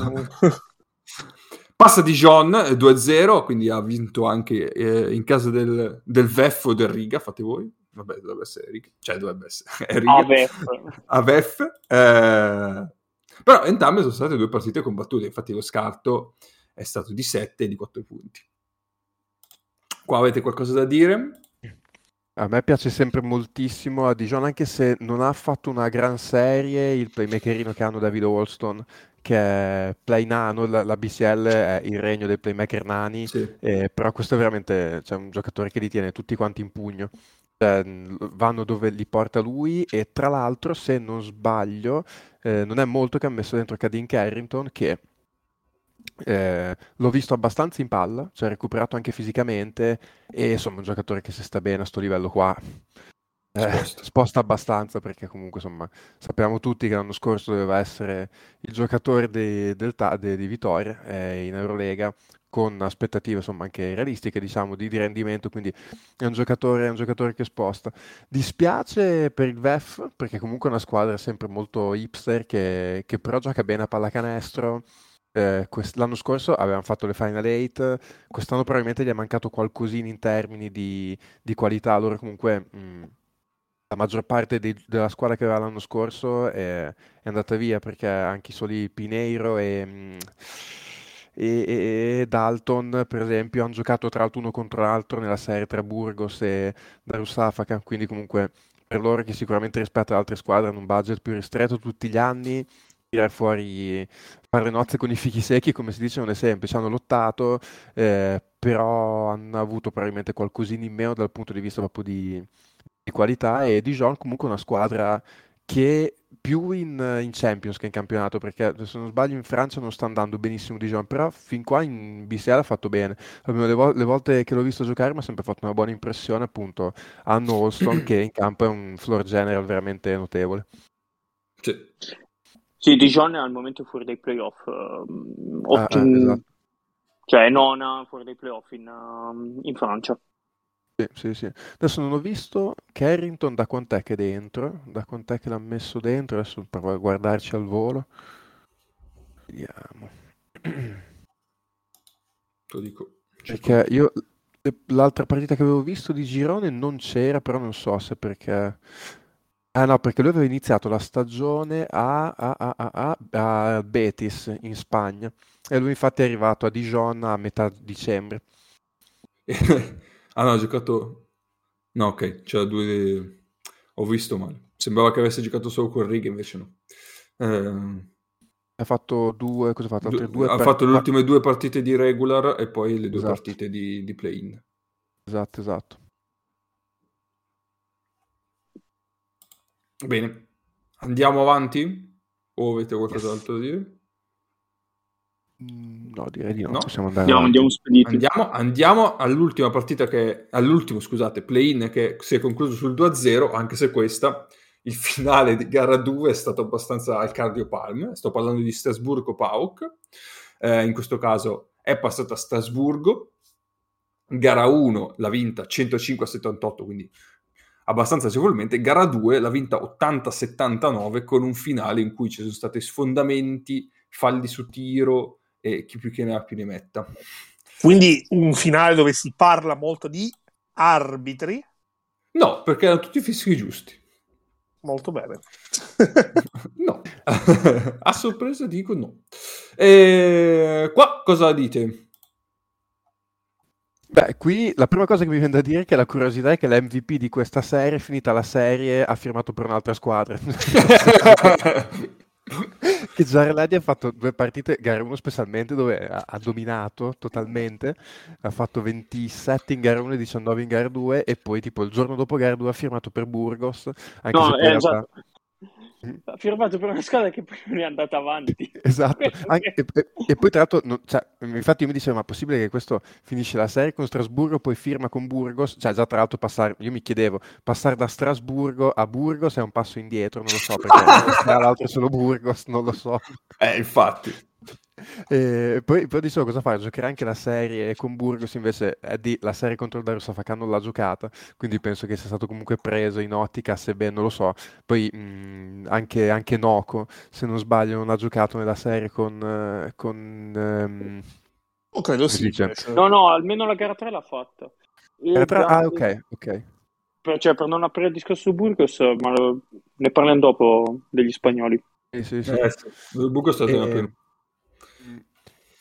[1.83, 6.73] Passa di John 2-0, quindi ha vinto anche eh, in casa del, del VEF o
[6.73, 7.69] del Riga, fate voi.
[7.89, 8.87] Vabbè, dovrebbe essere Riga.
[8.99, 9.69] Cioè, dovrebbe essere
[9.99, 10.15] Riga.
[10.15, 10.63] Avef.
[11.07, 11.59] Avef.
[11.85, 12.87] Eh...
[13.43, 16.35] Però entrambe sono state due partite combattute, infatti lo scarto
[16.73, 18.39] è stato di 7 e di 4 punti.
[20.05, 21.41] Qua avete qualcosa da dire?
[22.35, 26.93] A me piace sempre moltissimo a Dijon, anche se non ha fatto una gran serie,
[26.93, 28.83] il playmakerino che hanno David Wolston,
[29.23, 33.55] che è play nano, la, la BCL è il regno dei playmaker nani, Sì.
[33.59, 37.09] eh, però questo è veramente cioè, un giocatore che li tiene tutti quanti in pugno.
[37.57, 42.03] Cioè, vanno dove li porta lui e tra l'altro, se non sbaglio,
[42.41, 44.99] eh, non è molto che ha messo dentro Cadin Carrington che
[46.25, 51.31] eh, l'ho visto abbastanza in palla, cioè recuperato anche fisicamente e insomma un giocatore che
[51.31, 52.55] se sta bene a questo livello qua
[53.55, 54.39] eh, sposta.
[54.39, 55.87] abbastanza perché comunque insomma
[56.17, 58.29] sappiamo tutti che l'anno scorso doveva essere
[58.61, 62.13] il giocatore di, del, di, di Vittoria eh, in Eurolega
[62.49, 65.71] con aspettative insomma anche realistiche diciamo di, di, rendimento quindi
[66.17, 67.91] è un, giocatore, è un giocatore che sposta
[68.27, 73.37] dispiace per il VEF perché comunque è una squadra sempre molto hipster che, che però
[73.39, 74.83] gioca bene a pallacanestro
[75.35, 80.07] eh, quest- l'anno scorso avevano fatto le Final 8, quest'anno probabilmente gli è mancato qualcosina
[80.07, 81.97] in termini di, di qualità.
[81.97, 83.03] Loro comunque mh, mm,
[83.93, 88.08] la maggior parte dei, della squadra che aveva l'anno scorso è, è, andata via perché
[88.08, 90.17] anche i soli Pineiro e,
[91.34, 95.84] e, e, Dalton, per esempio, hanno giocato tra l'altro uno contro l'altro nella serie tra
[95.84, 98.51] Burgos e Darussafaka, quindi comunque
[98.86, 102.17] per loro che sicuramente rispetto ad altre squadre hanno un budget più ristretto tutti gli
[102.17, 102.65] anni
[103.13, 104.08] tirare fuori,
[104.49, 106.77] fare nozze con i fichi secchi, come si dice, non è semplice.
[106.77, 107.60] Hanno lottato,
[107.93, 112.43] eh, però hanno avuto probabilmente qualcosina in meno dal punto di vista proprio di,
[113.03, 113.65] di qualità.
[113.65, 115.21] E Dijon comunque una squadra
[115.65, 119.91] che più in, in, Champions che in campionato, perché se non sbaglio in Francia non
[119.91, 123.15] sta andando benissimo Dijon, però fin qua in BCL ha fatto bene.
[123.45, 126.43] Le, vo- le volte che l'ho visto giocare mi ha sempre fatto una buona impressione,
[126.43, 126.93] appunto.
[127.23, 130.67] Hanno Olson che in campo è un floor general veramente notevole.
[131.61, 131.91] Sì.
[132.77, 134.65] Sì, Dijon è al momento fuori dai playoff.
[134.65, 136.41] Uh, ah, eh, esatto.
[137.25, 140.19] Cioè, nona fuori dai playoff in, uh, in Francia.
[141.13, 141.45] Sì, sì, sì.
[141.75, 145.99] Adesso non ho visto Carrington da quant'è che è dentro, da quant'è che l'ha messo
[145.99, 148.05] dentro, adesso provo a guardarci al volo.
[149.47, 150.09] Vediamo.
[152.73, 153.09] Lo dico.
[153.45, 154.11] Perché io
[154.87, 158.77] l'altra partita che avevo visto di Girone non c'era, però non so se perché
[159.75, 162.75] Ah no, perché lui aveva iniziato la stagione a, a, a,
[163.31, 165.31] a, a Betis in Spagna
[165.69, 168.41] e lui infatti è arrivato a Dijon a metà dicembre.
[170.33, 171.29] ah no, ha giocato...
[171.91, 173.45] No, ok, c'era due...
[173.95, 174.71] Ho visto male.
[174.75, 176.75] Sembrava che avesse giocato solo con righe, invece no.
[177.37, 178.11] Eh...
[178.75, 179.73] Ha fatto due...
[179.73, 180.09] Cosa ha fatto?
[180.09, 180.65] Due, due ha per...
[180.65, 183.33] fatto le ultime due partite di regular e poi le due esatto.
[183.33, 184.61] partite di, di play-in.
[185.25, 186.01] Esatto, esatto.
[190.05, 190.47] Bene,
[190.97, 192.11] andiamo avanti?
[192.55, 193.99] O avete qualcos'altro da dire?
[195.71, 196.71] Mm, no, direi di no.
[196.71, 196.80] no?
[196.80, 197.67] Possiamo andare andiamo, andiamo,
[198.08, 203.76] andiamo, andiamo, all'ultima partita che all'ultimo, scusate, play-in che si è concluso sul 2-0, anche
[203.76, 204.47] se questa
[204.84, 208.13] il finale di gara 2 è stato abbastanza al cardiopalm.
[208.13, 209.93] Sto parlando di Strasburgo-Pauk.
[210.60, 213.34] Eh, in questo caso è passata a Strasburgo.
[214.26, 217.10] Gara 1 l'ha vinta 105-78, quindi
[217.86, 218.82] abbastanza agevolmente.
[218.82, 224.47] Gara 2 l'ha vinta 80-79 con un finale in cui ci sono stati sfondamenti, falli
[224.47, 227.08] su tiro e chi più che ne ha più ne metta.
[227.80, 230.30] Quindi un finale dove si parla molto di
[230.73, 231.63] arbitri?
[232.32, 233.97] No, perché erano tutti fischi giusti.
[234.82, 235.39] Molto bene.
[236.86, 237.02] no,
[237.99, 239.21] a sorpresa dico no.
[239.78, 242.10] E qua cosa dite?
[244.10, 246.58] Beh, qui la prima cosa che mi viene da dire è che la curiosità è
[246.58, 250.38] che l'MVP di questa serie, finita la serie, ha firmato per un'altra squadra.
[253.13, 257.95] che Giareladi ha fatto due partite, gara 1 specialmente, dove ha, ha, dominato totalmente,
[258.41, 261.91] ha fatto 27 in gara 1 e 19 in gara 2 e poi tipo il
[261.91, 263.89] giorno dopo gara 2 ha firmato per Burgos.
[264.21, 265.10] Anche no, se eh, esatto.
[266.26, 268.71] Ha firmato per una squadra che poi non è andata avanti.
[268.82, 269.86] Esatto, Anche, e,
[270.28, 273.02] e, poi tra l'altro, non, cioè, infatti io mi dicevo, ma è possibile che questo
[273.23, 276.91] finisce la serie con Strasburgo, poi firma con Burgos, cioè già tra l'altro passare, io
[276.91, 280.97] mi chiedevo, passare da Strasburgo a Burgos è un passo indietro, non lo so, perché
[281.43, 283.19] tra l'altro è solo Burgos, non lo so.
[283.58, 284.52] Eh, infatti.
[285.28, 286.78] E poi, poi dicevo cosa fare?
[286.78, 290.80] Giocherà anche la serie con Burgos, invece Eddie la serie contro il Darussafakan non l'ha
[290.80, 294.54] giocata, quindi penso che sia stato comunque preso in ottica, sebbene non lo so.
[294.86, 299.41] Poi mh, anche, anche Noco, se non sbaglio, non ha giocato nella serie con...
[299.41, 301.21] Uh, con um,
[301.89, 302.52] oh, credo sì.
[302.93, 304.71] No, no, almeno la gara 3 l'ha fatta.
[305.17, 305.63] Gara 3?
[305.63, 306.63] Ah, ok, ok.
[307.21, 309.62] Per, cioè, per non aprire il discorso su Burgos, ma lo,
[309.95, 311.82] ne parliamo dopo degli spagnoli.
[312.12, 312.52] Sì, sì, sì.
[312.52, 313.30] Eh, sì.
[313.30, 314.12] Burgos è stato e...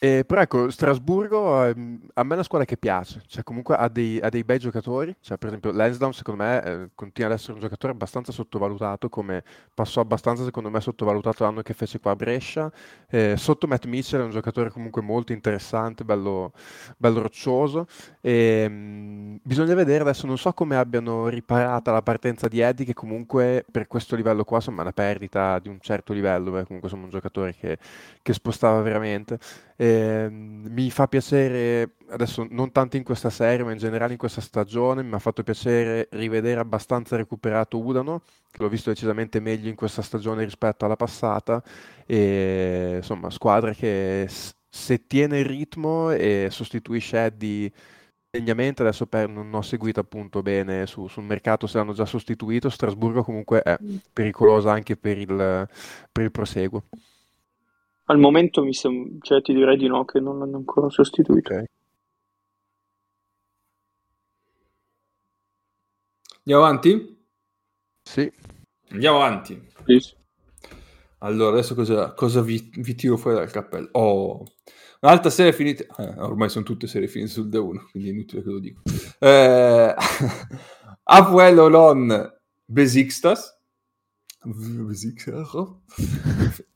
[0.04, 3.88] Eh, però ecco, Strasburgo ehm, a me è una squadra che piace, cioè comunque ha
[3.88, 7.52] dei, ha dei bei giocatori, cioè per esempio Lansdowne secondo me eh, continua ad essere
[7.52, 12.16] un giocatore abbastanza sottovalutato, come passò abbastanza secondo me sottovalutato l'anno che fece qua a
[12.16, 12.68] Brescia,
[13.08, 16.50] eh, sotto Matt Mitchell è un giocatore comunque molto interessante, bello,
[16.96, 17.86] bello roccioso,
[18.20, 22.86] e, mh, mm, bisogna vedere adesso, non so come abbiano riparata la partenza di Eddie
[22.86, 26.66] che comunque per questo livello qua insomma è una perdita di un certo livello, perché
[26.66, 27.78] comunque sono un giocatore che,
[28.20, 29.38] che spostava veramente.
[29.82, 34.40] Eh, mi fa piacere, adesso non tanto in questa serie, ma in generale in questa
[34.40, 39.74] stagione, mi ha fatto piacere rivedere abbastanza recuperato Udano, che l'ho visto decisamente meglio in
[39.74, 41.60] questa stagione rispetto alla passata,
[42.06, 47.72] e insomma, squadra che se tiene il ritmo e sostituisce Eddie
[48.30, 52.70] degnamente, adesso per, non ho seguito appunto bene su, sul mercato se l'hanno già sostituito,
[52.70, 53.76] Strasburgo comunque è
[54.12, 55.68] pericolosa anche per il,
[56.12, 56.84] per il proseguo.
[58.12, 61.52] Al momento mi sem- cioè, ti direi di no, che non l'hanno ancora sostituito.
[61.52, 61.64] Okay.
[66.44, 67.24] Andiamo avanti?
[68.02, 68.30] Sì.
[68.90, 69.58] Andiamo avanti.
[69.86, 70.14] Sì.
[71.20, 73.88] Allora, adesso cosa, cosa vi, vi, tiro fuori dal cappello?
[73.92, 74.44] Oh,
[75.00, 75.84] un'altra serie finita.
[75.96, 78.82] Eh, ormai sono tutte serie finite sul D1, quindi è inutile che lo dico.
[79.20, 79.94] Eh,
[81.04, 82.30] Apuel Olon
[82.66, 83.58] Besiktas.
[84.44, 85.50] Besiktas.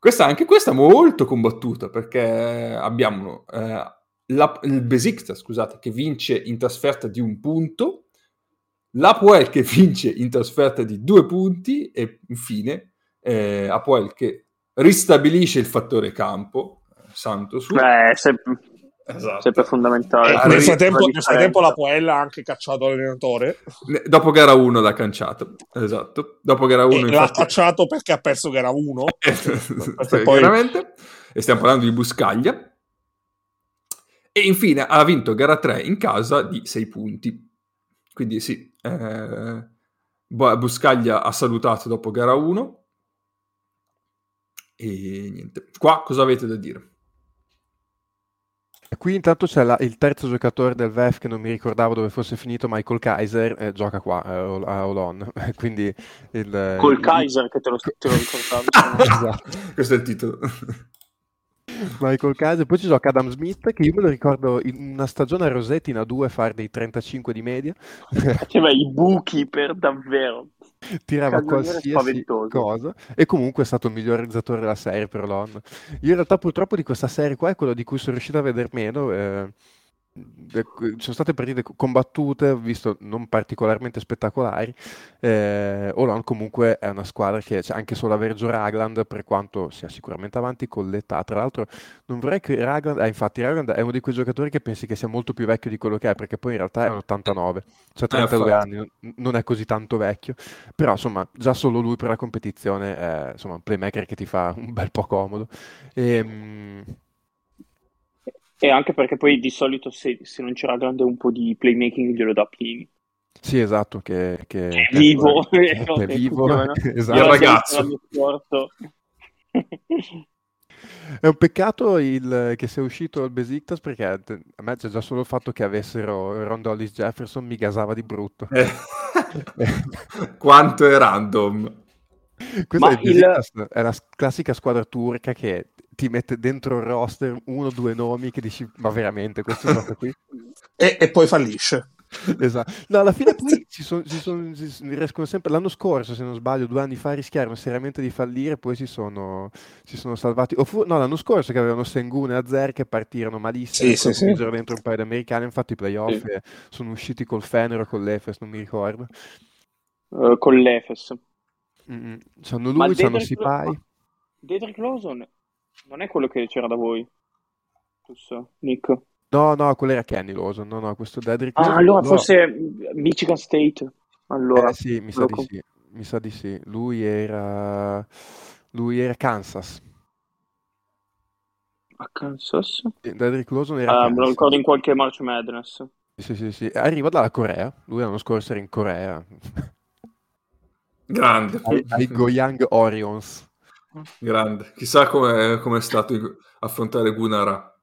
[0.00, 3.84] Questa, anche questa molto combattuta perché abbiamo eh,
[4.28, 8.06] la, il Besiktas, scusate, che vince in trasferta di un punto,
[8.92, 15.66] l'Apoel che vince in trasferta di due punti e infine eh, Apoel che ristabilisce il
[15.66, 17.74] fattore campo, Santo su.
[17.74, 18.34] Beh, se,
[19.06, 19.40] esatto.
[19.40, 20.42] sempre fondamentale.
[20.42, 23.58] Eh, nel, frattempo, nel frattempo la Poella ha anche cacciato l'allenatore.
[24.04, 26.38] Dopo gara 1 l'ha cacciato, esatto.
[26.42, 27.14] Dopo gara 1 infatti...
[27.14, 29.04] l'ha cacciato perché ha perso gara 1.
[30.08, 30.22] poi...
[30.22, 30.94] Chiaramente.
[31.32, 32.74] E stiamo parlando di Buscaglia.
[34.32, 37.50] E infine ha vinto gara 3 in casa di 6 punti.
[38.12, 39.68] Quindi sì, eh...
[40.32, 42.84] Buscaglia ha salutato dopo gara 1.
[44.76, 45.68] E niente.
[45.76, 46.89] Qua cosa avete da dire?
[48.98, 52.36] Qui intanto c'è la, il terzo giocatore del VEF che non mi ricordavo dove fosse
[52.36, 55.30] finito, Michael Kaiser, eh, gioca qua eh, a Olon.
[55.54, 55.94] Quindi
[56.32, 57.50] il, Col il, Kaiser il...
[57.50, 58.66] che te lo, te lo ricordavi.
[59.02, 59.58] esatto.
[59.74, 60.38] Questo è il titolo.
[62.00, 65.44] Michael Kaiser, poi ci gioca Adam Smith che io me lo ricordo in una stagione
[65.44, 67.74] a Rosetti in A2 fare dei 35 di media.
[68.46, 70.48] Cioè, i buchi per davvero
[71.04, 75.50] tirava qualsiasi cosa e comunque è stato il miglior realizzatore della serie per l'ON.
[75.50, 78.42] Io in realtà purtroppo di questa serie qua è quello di cui sono riuscito a
[78.42, 79.12] vedere meno.
[79.12, 79.52] Eh,
[80.12, 84.74] sono state partite combattute, visto non particolarmente spettacolari.
[85.20, 89.70] Eh, Olan comunque è una squadra che cioè, anche solo avere Joe Ragland, per quanto
[89.70, 91.66] sia sicuramente avanti con l'età, tra l'altro
[92.06, 94.96] non vorrei che Ragland, eh, infatti Ragland è uno di quei giocatori che pensi che
[94.96, 97.64] sia molto più vecchio di quello che è, perché poi in realtà è un 89,
[97.94, 100.34] cioè 32 eh, anni, non è così tanto vecchio,
[100.74, 104.52] però insomma già solo lui per la competizione è insomma, un playmaker che ti fa
[104.56, 105.46] un bel po' comodo.
[105.94, 106.84] E, ehm,
[108.62, 112.14] e anche perché poi di solito se, se non c'era grande un po' di playmaking
[112.14, 112.86] glielo dà Plini.
[113.40, 115.40] Sì, esatto, che, che, è vivo.
[115.48, 116.46] Che, è vivo,
[116.94, 117.18] esatto.
[117.18, 117.98] Il ragazzo.
[121.20, 124.20] È un peccato il, che sia uscito il Besiktas perché a
[124.62, 128.46] me c'è già solo il fatto che avessero Rondollis Jefferson mi gasava di brutto.
[128.50, 128.68] Eh.
[130.38, 131.79] Quanto è random.
[132.66, 133.68] Questa è, il...
[133.70, 138.30] è la classica squadra turca che ti mette dentro il roster uno o due nomi
[138.30, 140.12] che dici, ma veramente questo gioco qui?
[140.76, 141.90] e, e poi fallisce.
[142.40, 142.72] esatto.
[142.88, 145.52] No, alla fine poi si, son, si, son, si riescono sempre.
[145.52, 149.50] L'anno scorso, se non sbaglio, due anni fa rischiarono seriamente di fallire, poi si sono,
[149.84, 150.54] si sono salvati.
[150.56, 154.12] O fu, no, l'anno scorso che avevano Sengun e Azer che partirono malissimo, sì, sì,
[154.12, 154.24] sì.
[154.34, 155.44] dentro un paio di americani.
[155.44, 156.38] Infatti, i playoff sì.
[156.70, 159.06] sono usciti col Fener o con l'Efes, non mi ricordo.
[160.08, 161.14] Uh, con l'Efes.
[161.90, 162.16] Mm-hmm.
[162.40, 163.78] C'hanno lui, c'hanno Sipai.
[164.38, 165.26] Dedrick Lawson
[165.88, 167.06] non è quello che c'era da voi,
[168.06, 168.96] giusto, Nick?
[169.32, 170.66] No, no, quello era Kenny Lawson.
[170.68, 172.06] No, no, questo Dedrick Ah, Lawson, allora no.
[172.08, 172.46] forse
[172.94, 173.92] Michigan State.
[174.26, 175.62] Allora, Eh sì, mi sa di sì.
[175.92, 176.60] Mi sa di sì.
[176.64, 178.06] Lui era...
[178.70, 179.80] Lui era Kansas.
[181.98, 182.82] a Kansas.
[183.00, 184.28] Dedrick Lawson era Ah, me lo Kansas.
[184.28, 185.84] ricordo in qualche March Madness.
[186.16, 186.66] Sì, sì, sì.
[186.74, 187.72] Arriva dalla Corea.
[187.86, 189.24] Lui l'anno scorso era in Corea.
[191.10, 193.44] Grande, ai, ai Goyang Orions.
[194.18, 194.72] grande.
[194.76, 197.74] Chissà come è stato affrontare Gunara.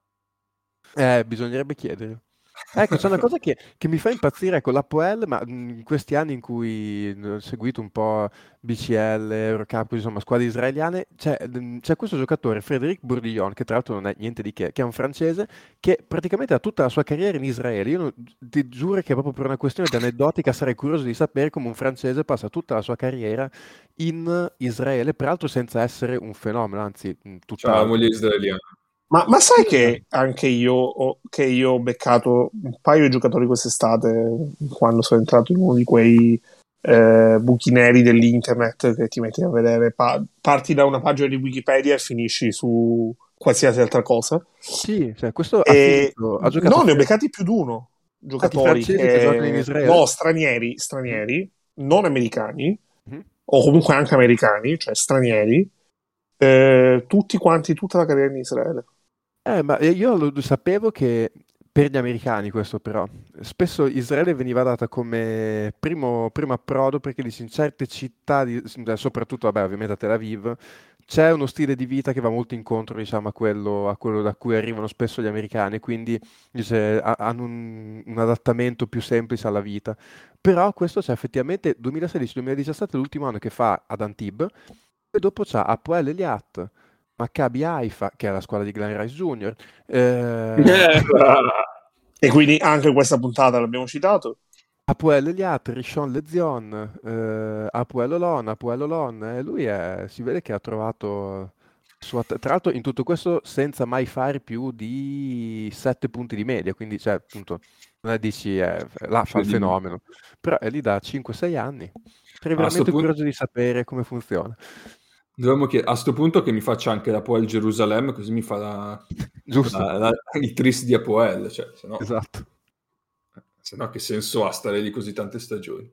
[0.94, 2.22] Eh, bisognerebbe chiedere.
[2.70, 6.14] Ecco, c'è una cosa che, che mi fa impazzire con l'Apoel, ma mh, in questi
[6.14, 8.28] anni in cui mh, ho seguito un po'
[8.60, 13.94] BCL, Eurocup, insomma, squadre israeliane, c'è, mh, c'è questo giocatore, Frédéric Bourdillon, che tra l'altro
[13.94, 15.48] non è niente di che, che è un francese,
[15.80, 17.90] che praticamente ha tutta la sua carriera in Israele.
[17.90, 21.68] Io ti giuro che proprio per una questione di aneddotica sarei curioso di sapere come
[21.68, 23.48] un francese passa tutta la sua carriera
[23.96, 27.86] in Israele, peraltro senza essere un fenomeno, anzi, mh, Ciao, tutt'altro.
[27.86, 28.58] moglie israeliana.
[29.10, 33.46] Ma, ma sai che anche io ho, che io ho beccato un paio di giocatori
[33.46, 36.40] quest'estate quando sono entrato in uno di quei
[36.82, 41.36] eh, buchi neri dell'internet che ti metti a vedere, pa- parti da una pagina di
[41.36, 44.44] Wikipedia e finisci su qualsiasi altra cosa.
[44.58, 47.88] Sì, cioè, questo E finito- ha giocato no, ne ho beccati più di uno.
[48.18, 48.92] Giocatori che
[49.58, 49.86] Israele?
[49.86, 53.24] no, stranieri, stranieri, non americani, Mhm.
[53.46, 55.66] o comunque anche americani, cioè stranieri,
[56.36, 58.84] eh, tutti quanti, tutta la carriera in Israele.
[59.50, 61.32] Eh, ma io lo sapevo che
[61.72, 63.06] per gli americani questo però,
[63.40, 68.62] spesso Israele veniva data come primo, primo approdo perché dici, in certe città, di-
[68.96, 70.54] soprattutto vabbè, ovviamente a Tel Aviv,
[71.06, 74.34] c'è uno stile di vita che va molto incontro diciamo, a quello, a quello da
[74.34, 76.20] cui arrivano spesso gli americani, quindi
[76.50, 79.96] dice, ha- hanno un, un adattamento più semplice alla vita.
[80.40, 84.48] Però questo c'è effettivamente 2016-2017 è l'ultimo anno che fa ad Antibes
[85.10, 86.70] e dopo c'ha Apoel Eliat,
[87.18, 89.54] Maccabi Haifa, che è la squadra di Glenn Rice Jr.,
[89.86, 91.02] eh,
[92.20, 94.38] E quindi anche questa puntata l'abbiamo citato.
[94.84, 100.52] Apoel Eliat, Rishon Lezion, eh, Apoel Olon, Apoel Olon, e lui è- si vede che
[100.52, 101.52] ha trovato...
[101.98, 106.72] sua- tra l'altro in tutto questo senza mai fare più di 7 punti di media,
[106.74, 107.60] quindi cioè, appunto,
[108.00, 110.00] non è dici, eh, là fa il fenomeno,
[110.40, 111.90] però è lì da 5-6 anni.
[112.40, 114.56] Sarei veramente punto- curioso di sapere come funziona.
[115.38, 119.06] Dovremmo chiedere, a sto punto che mi faccia anche l'Apoel Gerusalemme, così mi fa la,
[119.70, 122.46] la- la- il tris di Apoel, cioè, se no, Esatto.
[123.60, 125.88] se no che senso ha stare lì così tante stagioni?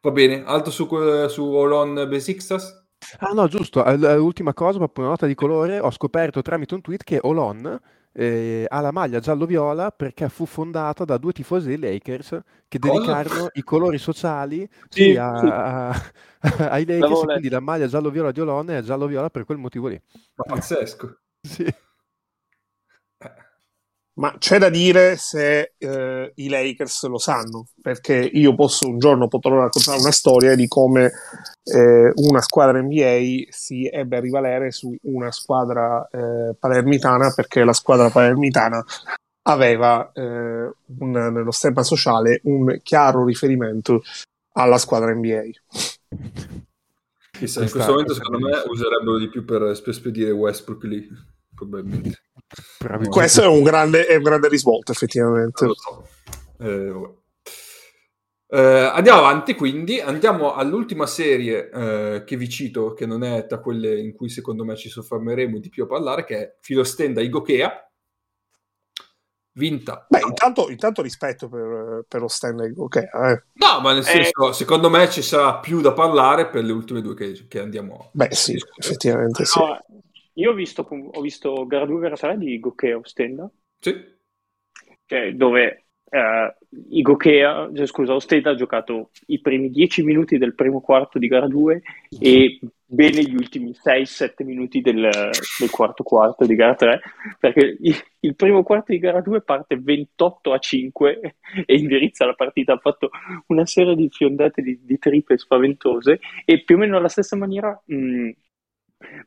[0.00, 0.86] Va bene, altro su,
[1.28, 2.82] su Olon Besiktas?
[3.18, 3.84] Ah no, giusto,
[4.16, 7.78] l'ultima cosa, proprio una nota di colore, ho scoperto tramite un tweet che Olon
[8.14, 12.90] eh, ha la maglia giallo-viola perché fu fondata da due tifosi dei Lakers che Cosa?
[12.90, 15.46] dedicarono i colori sociali Sì, sì, a- sì.
[15.90, 16.12] a-
[16.70, 20.00] ai Lakers, quindi la maglia giallo-viola di Olon è giallo-viola per quel motivo lì.
[20.36, 21.18] Ma pazzesco.
[21.44, 21.66] Sì.
[24.16, 29.26] Ma c'è da dire se eh, i Lakers lo sanno, perché io posso un giorno
[29.26, 31.10] potrò raccontare una storia di come
[31.64, 37.72] eh, una squadra NBA si ebbe a rivalere su una squadra eh, palermitana perché la
[37.72, 38.84] squadra palermitana
[39.46, 44.02] aveva eh, un- nello stemma sociale un chiaro riferimento
[44.52, 45.42] alla squadra NBA.
[47.32, 51.08] Chissà, in questo momento secondo me userebbero di più per spedire Westbrook lì,
[51.52, 52.22] probabilmente.
[53.08, 55.66] Questo è un grande, è un grande risvolto, effettivamente.
[55.74, 56.08] So.
[56.58, 57.22] Eh.
[58.46, 63.58] Eh, andiamo avanti, quindi andiamo all'ultima serie eh, che vi cito, che non è tra
[63.58, 67.90] quelle in cui secondo me ci soffermeremo di più a parlare, che è Filostenda Igokea,
[69.56, 70.06] vinta.
[70.08, 73.44] Beh, intanto, intanto rispetto per, per lo stand ok, eh.
[73.54, 74.04] No, ma nel Eh.
[74.04, 77.98] senso, secondo me ci sarà più da parlare per le ultime due che, che andiamo
[78.04, 79.58] a Beh, sì, effettivamente sì.
[80.34, 83.94] Io ho visto, ho visto gara 2 gara 3 di Gokea Ostenda, Sì.
[85.06, 86.54] cioè dove eh,
[86.90, 91.26] i Gokea, cioè, scusa, Ostenda ha giocato i primi 10 minuti del primo quarto di
[91.28, 91.82] gara 2
[92.20, 97.00] e bene gli ultimi 6-7 minuti del, del quarto quarto di gara 3,
[97.40, 102.34] perché il, il primo quarto di gara 2 parte 28 a 5 e indirizza la
[102.34, 103.10] partita, ha fatto
[103.48, 107.80] una serie di fiondate di, di triple spaventose e più o meno alla stessa maniera
[107.86, 108.30] mh,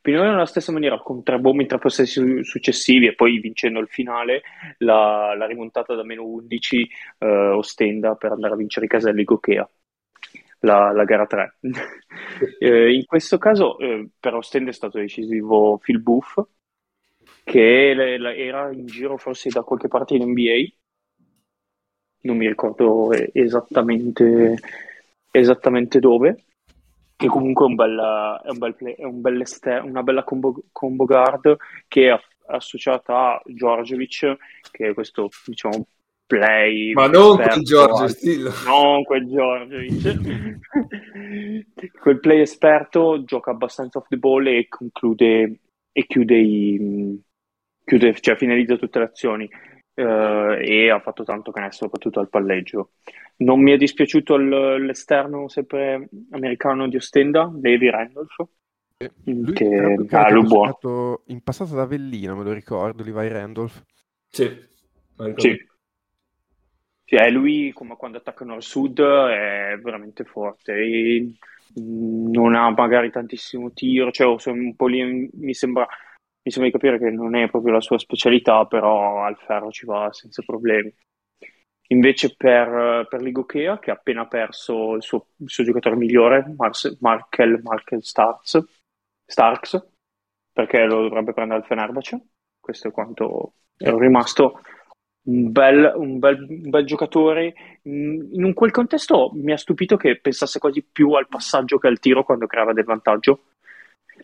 [0.02, 3.88] meno nella stessa maniera, con tre bombe in tre possessi successivi e poi vincendo il
[3.88, 4.42] finale,
[4.80, 9.70] la, la rimontata da meno 11 eh, ostenda per andare a vincere i caselli Gokea.
[10.62, 11.58] La, la, gara 3.
[12.60, 16.40] eh, in questo caso eh, per Ostende è stato decisivo Phil Buff,
[17.44, 20.68] che le, le, era in giro forse da qualche parte in NBA,
[22.22, 24.56] non mi ricordo esattamente,
[25.32, 26.47] esattamente dove,
[27.18, 30.24] che comunque è, un bella, è, un bel play, è un bel ester- una bella
[30.24, 31.58] combo, combo guard
[31.88, 34.36] che è associata a Djordjevic,
[34.72, 35.88] che è questo diciamo
[36.28, 36.94] play.
[36.94, 38.52] Ma non quel Giorgio Stillo.
[38.66, 40.60] Non quel Djordjevic.
[42.00, 45.60] quel play esperto gioca abbastanza off the ball e conclude
[45.92, 47.20] e chiude i
[47.84, 49.50] chiude, cioè finalizza tutte le azioni
[49.98, 52.92] eh, e ha fatto tanto canestro soprattutto al palleggio.
[53.38, 58.48] Non mi è dispiaciuto l- l'esterno sempre americano di Ostenda, Davy Randolph.
[59.26, 61.22] Lui che ah, lui buono.
[61.28, 63.84] in passato da Avellino, me lo ricordo, Levi Randolph.
[64.28, 64.46] Sì,
[65.36, 65.66] sì.
[67.06, 71.32] sì è lui come quando attaccano al sud è veramente forte e
[71.76, 75.88] non ha magari tantissimo tiro, cioè un po' lì mi sembra
[76.48, 79.86] mi sembra di capire che non è proprio la sua specialità, però al ferro ci
[79.86, 80.94] va senza problemi.
[81.90, 86.56] Invece per, per Ligokea, che ha appena perso il suo, il suo giocatore migliore,
[87.00, 88.64] Markel, Markel Starks,
[89.26, 89.88] Starks,
[90.52, 92.28] perché lo dovrebbe prendere il Fenerbahce,
[92.60, 94.62] questo è quanto ero rimasto.
[95.28, 97.54] Un bel, un, bel, un bel, giocatore.
[97.84, 102.24] In quel contesto mi ha stupito che pensasse quasi più al passaggio che al tiro
[102.24, 103.48] quando creava del vantaggio.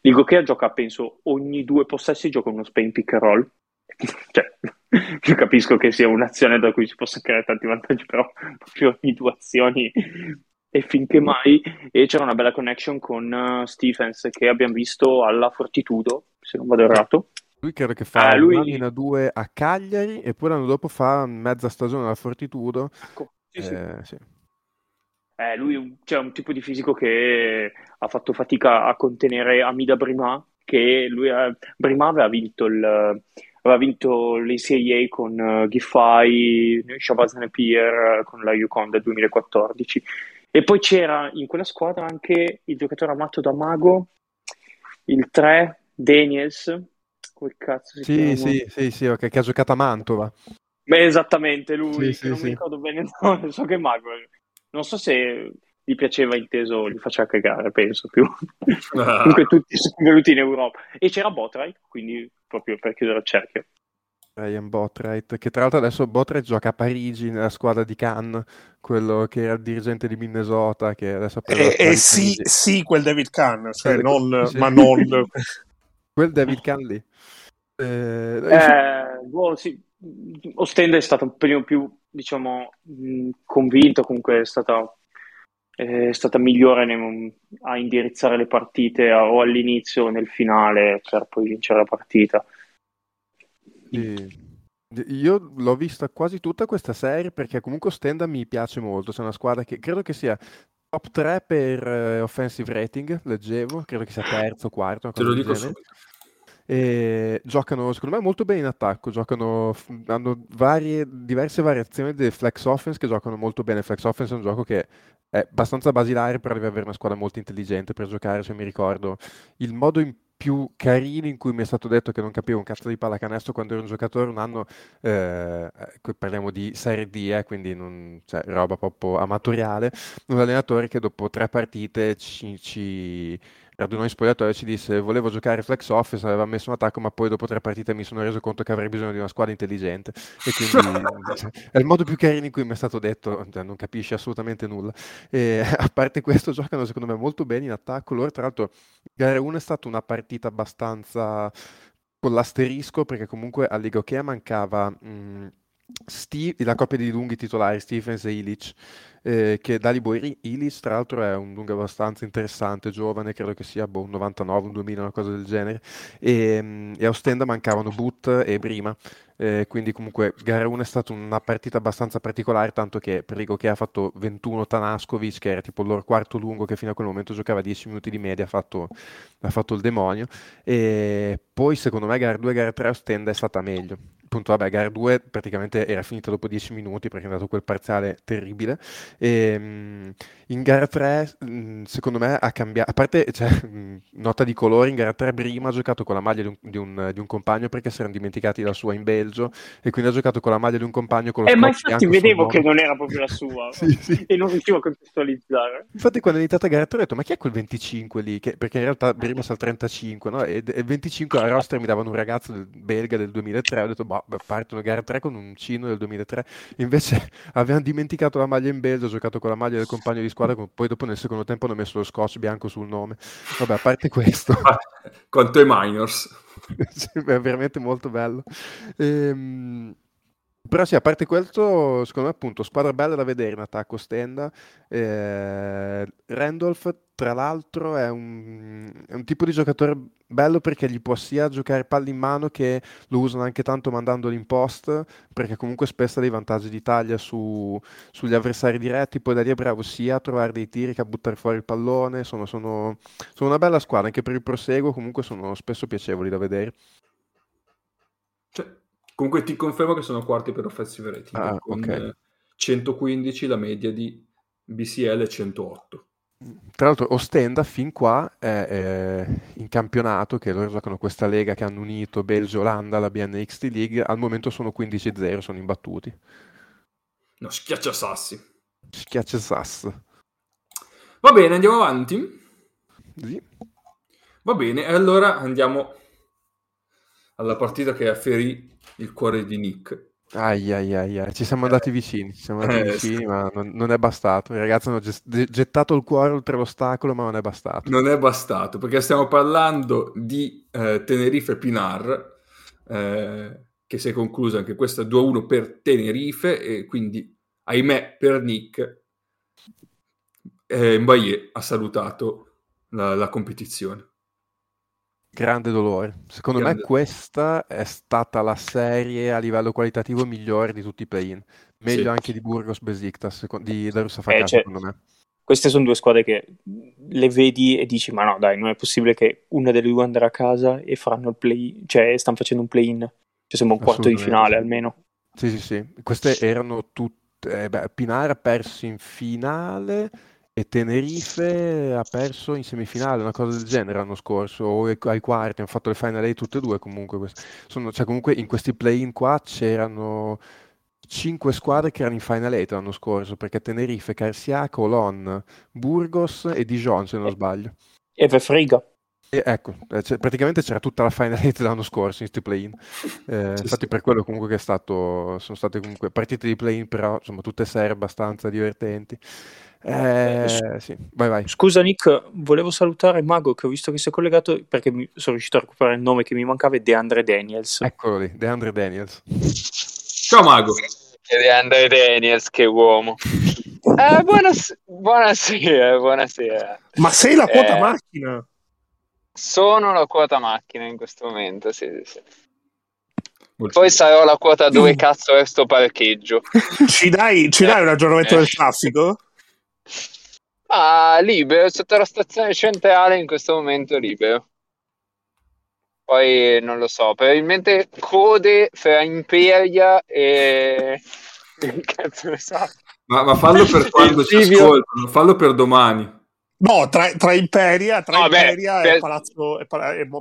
[0.05, 3.51] Il Gokea gioca, penso, ogni due possessi gioca uno Spain pick and roll.
[4.31, 4.57] cioè,
[5.23, 9.13] io capisco che sia un'azione da cui si possa creare tanti vantaggi, però proprio ogni
[9.13, 9.89] due azioni
[10.69, 11.61] e finché mai.
[11.89, 16.67] E c'era una bella connection con uh, Stephens che abbiamo visto alla Fortitudo, se non
[16.67, 17.29] vado errato.
[17.61, 18.55] Lui credo che fa eh, lui...
[18.57, 22.89] un'anno due a Cagliari e poi l'anno dopo fa mezza stagione alla Fortitudo.
[23.09, 24.17] Ecco, sì, eh, sì.
[24.17, 24.17] sì.
[25.35, 30.45] Eh, lui c'è un tipo di fisico che ha fatto fatica a contenere Amida Brima,
[30.63, 38.23] che lui ha, Brima aveva vinto, il, aveva vinto l'ACAA con uh, Giffai, Shabazz Napier
[38.23, 40.03] con la Yukon del 2014.
[40.51, 44.09] E poi c'era in quella squadra anche il giocatore amato da Mago,
[45.05, 46.79] il 3, Daniels,
[47.33, 48.35] quel cazzo si sì, chiama?
[48.35, 50.31] Sì, sì, sì, ok, che ha giocato a Mantova.
[50.85, 54.09] Beh, esattamente lui, sì, non sì, mi ricordo bene, no, so che Mago
[54.73, 55.51] non so se
[55.85, 58.23] gli piaceva inteso, gli faceva cagare, penso più.
[58.95, 59.19] Ah.
[59.19, 60.79] Comunque tutti sono venuti in Europa.
[60.97, 63.65] E c'era Botright, quindi proprio per chiudere il cerchio.
[64.35, 68.43] Ryan Botright, che tra l'altro adesso Botright gioca a Parigi nella squadra di Cannes,
[68.79, 73.03] quello che era il dirigente di Minnesota, che adesso ha Eh, eh sì, sì, quel
[73.03, 74.57] David Kahn, cioè non, sì.
[74.57, 75.27] ma non...
[76.13, 77.03] quel David Kahn lì.
[77.75, 79.79] Eh, eh, boh, sì.
[80.55, 84.93] Ostende è stato un pelino più diciamo, mh, convinto, comunque è stata,
[85.73, 91.27] è stata migliore nei, a indirizzare le partite a, o all'inizio o nel finale per
[91.29, 92.45] poi vincere la partita.
[93.89, 94.41] Sì.
[95.07, 99.31] Io l'ho vista quasi tutta questa serie perché comunque Stenda mi piace molto, c'è una
[99.31, 100.37] squadra che credo che sia
[100.93, 105.11] top 3 per uh, offensive rating, leggevo, credo che sia terzo, quarto.
[105.11, 105.81] Te lo dico subito.
[106.65, 109.11] E giocano, secondo me, molto bene in attacco.
[109.11, 109.75] Giocano,
[110.07, 113.81] hanno varie, diverse variazioni del flex offense che giocano molto bene.
[113.83, 114.87] Flex offense è un gioco che
[115.29, 118.43] è abbastanza basilare, però deve avere una squadra molto intelligente per giocare.
[118.43, 119.17] Se mi ricordo
[119.57, 122.65] il modo in più carino in cui mi è stato detto che non capivo un
[122.65, 124.65] cazzo di pallacanestro quando ero un giocatore un anno,
[124.99, 125.71] eh,
[126.17, 129.89] parliamo di Serie D, eh, quindi non, cioè, roba proprio amatoriale,
[130.27, 133.39] un allenatore che dopo tre partite ci, ci
[133.75, 137.11] radunò in spogliatoio e ci disse volevo giocare flex office, aveva messo un attacco ma
[137.11, 140.11] poi dopo tre partite mi sono reso conto che avrei bisogno di una squadra intelligente.
[140.45, 141.01] E quindi
[141.71, 144.67] è il modo più carino in cui mi è stato detto, cioè, non capisci assolutamente
[144.67, 144.93] nulla.
[145.29, 148.71] E a parte questo giocano secondo me molto bene in attacco, loro tra l'altro
[149.13, 151.51] gara 1 è stata una partita abbastanza
[152.19, 155.47] con l'asterisco perché comunque a Liga Hockey mancava mh,
[156.05, 158.73] Steve, la coppia di lunghi titolari Stephens e Illich
[159.23, 163.87] eh, che Dalibor Ilis tra l'altro è un lungo abbastanza interessante, giovane, credo che sia
[163.87, 165.81] boh, un 99, un 2000, una cosa del genere,
[166.19, 168.95] e, mm, e a Ostenda mancavano Boot e Brima,
[169.37, 173.55] eh, quindi comunque gara 1 è stata una partita abbastanza particolare, tanto che per Rico
[173.55, 176.93] che ha fatto 21 Tanaskovic, che era tipo il loro quarto lungo, che fino a
[176.93, 178.87] quel momento giocava 10 minuti di media, ha fatto,
[179.41, 180.27] ha fatto il demonio,
[180.63, 183.97] e poi secondo me gara 2 e gara 3 Ostenda è stata meglio
[184.33, 188.17] appunto, vabbè, gara 2 praticamente era finita dopo 10 minuti perché è andato quel parziale
[188.23, 188.79] terribile.
[189.19, 190.13] E, ehm,
[190.47, 194.89] in gara 3, mm, secondo me, ha cambiato, a parte, cioè, mm, nota di colore,
[194.89, 197.25] in gara 3 Brima ha giocato con la maglia di un, di un, di un
[197.25, 200.57] compagno perché si erano dimenticati la sua in Belgio e quindi ha giocato con la
[200.57, 203.27] maglia di un compagno con lo eh, ma infatti vedevo che non era proprio la
[203.29, 204.23] sua sì, sì.
[204.27, 205.87] e non riuscivo a contestualizzare.
[205.93, 208.39] Infatti quando è iniziata gara 3 ho detto, ma chi è quel 25 lì?
[208.39, 210.43] Che, perché in realtà Brima sa il 35, no?
[210.43, 214.05] E, e 25 a roster mi davano un ragazzo del, belga del 2003, ho detto,
[214.25, 216.45] boh, partono gara 3 con un cino del 2003,
[216.77, 220.29] invece avevano dimenticato la maglia in Belgio, ho giocato con la maglia del compagno di
[220.29, 223.17] squadra, poi dopo nel secondo tempo hanno messo lo scotch bianco sul nome.
[223.59, 224.55] Vabbè, a parte questo...
[225.29, 226.29] Quanto è minors?
[226.89, 228.43] sì, è veramente molto bello.
[228.97, 229.95] Ehm...
[230.65, 234.49] Però sì, a parte questo, secondo me appunto, squadra bella da vedere in attacco Stenda.
[234.87, 239.97] Eh, Randolph, tra l'altro, è un, è un, tipo di giocatore
[240.27, 244.35] bello perché gli può sia giocare palli in mano che lo usano anche tanto mandandoli
[244.35, 247.79] in post, perché comunque spesso ha dei vantaggi di taglia su,
[248.11, 251.05] sugli avversari diretti, poi da lì è bravo sia a trovare dei tiri che a
[251.05, 252.97] buttare fuori il pallone, sono, sono,
[253.33, 256.73] sono una bella squadra, anche per il proseguo comunque sono spesso piacevoli da vedere.
[258.49, 258.65] Cioè,
[259.15, 262.11] Comunque ti confermo che sono quarti per offensive rating, ah, con okay.
[262.55, 264.21] 115 la media di
[264.65, 266.07] BCL è 108.
[266.75, 271.63] Tra l'altro Ostenda fin qua è, è, in campionato, che loro giocano questa lega che
[271.63, 276.13] hanno unito Belgio, Olanda, la BNXT League, al momento sono 15-0, sono imbattuti.
[277.37, 278.41] No, schiaccia sassi.
[278.89, 279.91] Schiaccia sass.
[281.19, 282.41] Va bene, andiamo avanti?
[283.15, 283.41] Sì.
[284.41, 285.93] Va bene, allora andiamo
[287.35, 290.12] alla partita che afferì il cuore di Nick.
[290.33, 291.33] Ai, ai, ai, ai.
[291.33, 293.25] Ci siamo andati vicini, ci siamo andati eh, vicini, sì.
[293.25, 294.53] ma non, non, è bastato.
[294.53, 297.89] I ragazzi hanno gettato il cuore oltre l'ostacolo, ma non è bastato.
[297.89, 302.41] Non è bastato, perché stiamo parlando di eh, Tenerife Pinar,
[302.87, 309.01] eh, che si è conclusa anche questa 2-1 per Tenerife, e quindi, ahimè, per Nick,
[310.65, 312.55] eh, Mbaye ha salutato
[312.89, 314.12] la, la competizione.
[315.35, 316.13] Grande dolore.
[316.27, 316.81] Secondo Grande.
[316.81, 321.43] me questa è stata la serie a livello qualitativo migliore di tutti i play-in.
[321.79, 322.07] Meglio sì.
[322.07, 324.99] anche di Burgos Besiktas, di Darus Afakar, eh, cioè, secondo me.
[325.43, 329.15] Queste sono due squadre che le vedi e dici ma no dai, non è possibile
[329.15, 332.69] che una delle due andrà a casa e faranno il play cioè stanno facendo un
[332.69, 332.99] play-in.
[332.99, 335.05] Cioè sembra un quarto di finale almeno.
[335.33, 335.83] Sì, sì, sì.
[336.03, 337.63] Queste erano tutte...
[337.63, 340.11] Eh, beh, Pinar ha perso in finale
[340.55, 345.61] e Tenerife ha perso in semifinale, una cosa del genere l'anno scorso, o ai quarti,
[345.61, 347.31] hanno fatto le final A tutte e due comunque.
[347.67, 350.39] Sono, cioè comunque in questi play-in qua c'erano
[351.07, 356.65] cinque squadre che erano in final 8 l'anno scorso, perché Tenerife, Carsia, Colon, Burgos e
[356.65, 357.73] Dijon, se non sbaglio.
[358.13, 358.83] E Vefriga.
[359.29, 362.71] E ecco, cioè, praticamente c'era tutta la final 8 l'anno scorso in questi play-in.
[363.25, 363.87] Eh, sì, infatti sì.
[363.87, 367.65] per quello comunque che è stato, sono state comunque partite di play-in, però insomma tutte
[367.65, 369.17] serie abbastanza divertenti.
[369.85, 371.47] Eh, eh sì, vai vai.
[371.47, 375.35] Scusa Nick, volevo salutare Mago che ho visto che si è collegato perché mi sono
[375.35, 377.81] riuscito a recuperare il nome che mi mancava, è DeAndre Daniels.
[377.81, 379.21] Eccolo lì, DeAndre Daniels.
[380.27, 380.73] Ciao Mago.
[381.27, 383.15] DeAndre Daniels, che uomo.
[383.17, 386.79] Eh, buonas- buonasera, buonasera.
[386.95, 388.47] Ma sei la quota eh, macchina?
[389.33, 392.21] Sono la quota macchina in questo momento, sì, sì.
[393.55, 396.41] Poi sarò la quota dove cazzo è sto parcheggio.
[396.87, 399.17] ci dai, ci dai un aggiornamento del traffico?
[400.67, 404.47] Ah, libero, sotto la stazione centrale in questo momento libero.
[406.03, 411.01] Poi non lo so, probabilmente code fra Imperia e...
[411.85, 412.57] Cazzo ne so.
[413.05, 416.21] Ma, ma fallo per quando ci ascoltano, fallo per domani.
[416.57, 418.99] No, tra, tra Imperia, tra no, Imperia beh, e, per...
[418.99, 419.67] Palazzo, e,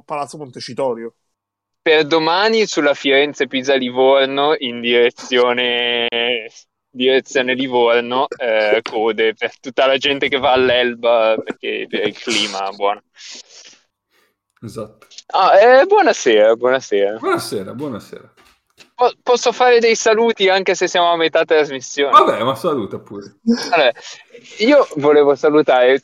[0.05, 1.15] Palazzo Montecitorio.
[1.81, 6.07] Per domani sulla Firenze Pisa Livorno in direzione
[6.93, 12.71] direzione Livorno, eh, code per tutta la gente che va all'Elba perché per il clima
[12.73, 13.03] buono.
[14.63, 15.07] Esatto.
[15.29, 17.17] Ah, eh, buonasera, buonasera.
[17.19, 18.33] Buonasera, buonasera.
[18.95, 22.13] Po- posso fare dei saluti anche se siamo a metà trasmissione?
[22.13, 23.39] Vabbè, ma saluta pure.
[23.71, 23.93] Allora,
[24.59, 26.01] io volevo salutare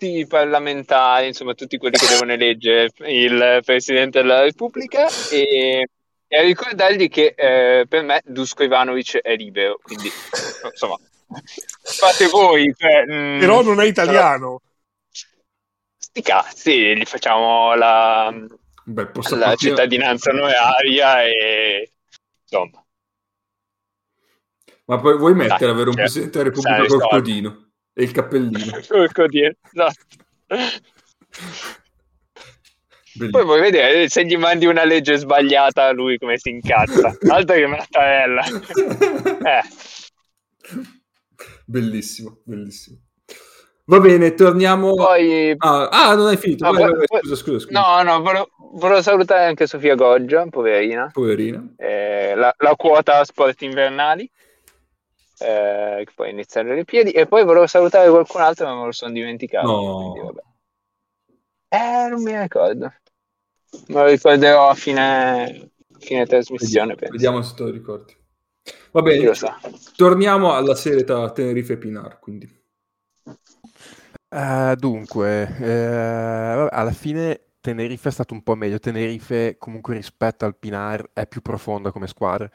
[0.00, 5.86] tutti i parlamentari, insomma tutti quelli che devono eleggere il Presidente della Repubblica e
[6.32, 10.08] e a ricordargli che eh, per me Dusko Ivanovic è libero, quindi
[10.70, 10.96] insomma,
[11.82, 12.72] fate voi.
[12.78, 14.60] Cioè, mh, mm, Però non è italiano.
[15.98, 18.32] Sti cazzi, gli facciamo la,
[18.84, 19.56] Beh, la partire...
[19.56, 21.90] cittadinanza onoraria e
[22.42, 22.84] insomma.
[24.84, 28.12] Ma poi vuoi mettere Dai, avere un cioè, Presidente della Repubblica col codino e il
[28.12, 28.80] cappellino?
[28.86, 30.06] col codino, esatto.
[33.20, 33.30] Bellissimo.
[33.30, 37.14] Poi vuoi vedere se gli mandi una legge sbagliata lui come si incazza.
[37.28, 38.42] Altro che Mattarella.
[39.44, 39.62] eh.
[41.66, 42.98] Bellissimo, bellissimo.
[43.84, 44.94] Va bene, torniamo.
[44.94, 45.54] Poi...
[45.58, 46.64] Ah, ah, non hai finito.
[46.64, 47.80] Ah, vai, vai, poi- scusa, scusa, scusa.
[47.80, 51.10] No, no, volevo, volevo salutare anche Sofia Goggia, poverina.
[51.12, 51.62] Poverina.
[51.76, 54.30] Eh, la, la quota sport invernali.
[55.40, 57.10] eh, che poi iniziano le piedi.
[57.10, 59.66] E poi volevo salutare qualcun altro, ma me lo sono dimenticato.
[59.66, 60.12] No.
[60.12, 60.40] quindi.
[61.68, 62.92] Eh, non mi ricordo.
[63.86, 67.12] Me lo ricorderò a fine, a fine trasmissione, penso.
[67.12, 68.16] Vediamo se te lo ricordi.
[68.92, 69.30] Va bene,
[69.96, 72.18] torniamo alla serie tra Tenerife e Pinar.
[72.18, 72.58] Quindi.
[74.32, 78.78] Eh, dunque, eh, vabbè, alla fine Tenerife è stato un po' meglio.
[78.78, 82.48] Tenerife, comunque, rispetto al Pinar, è più profonda come squadra.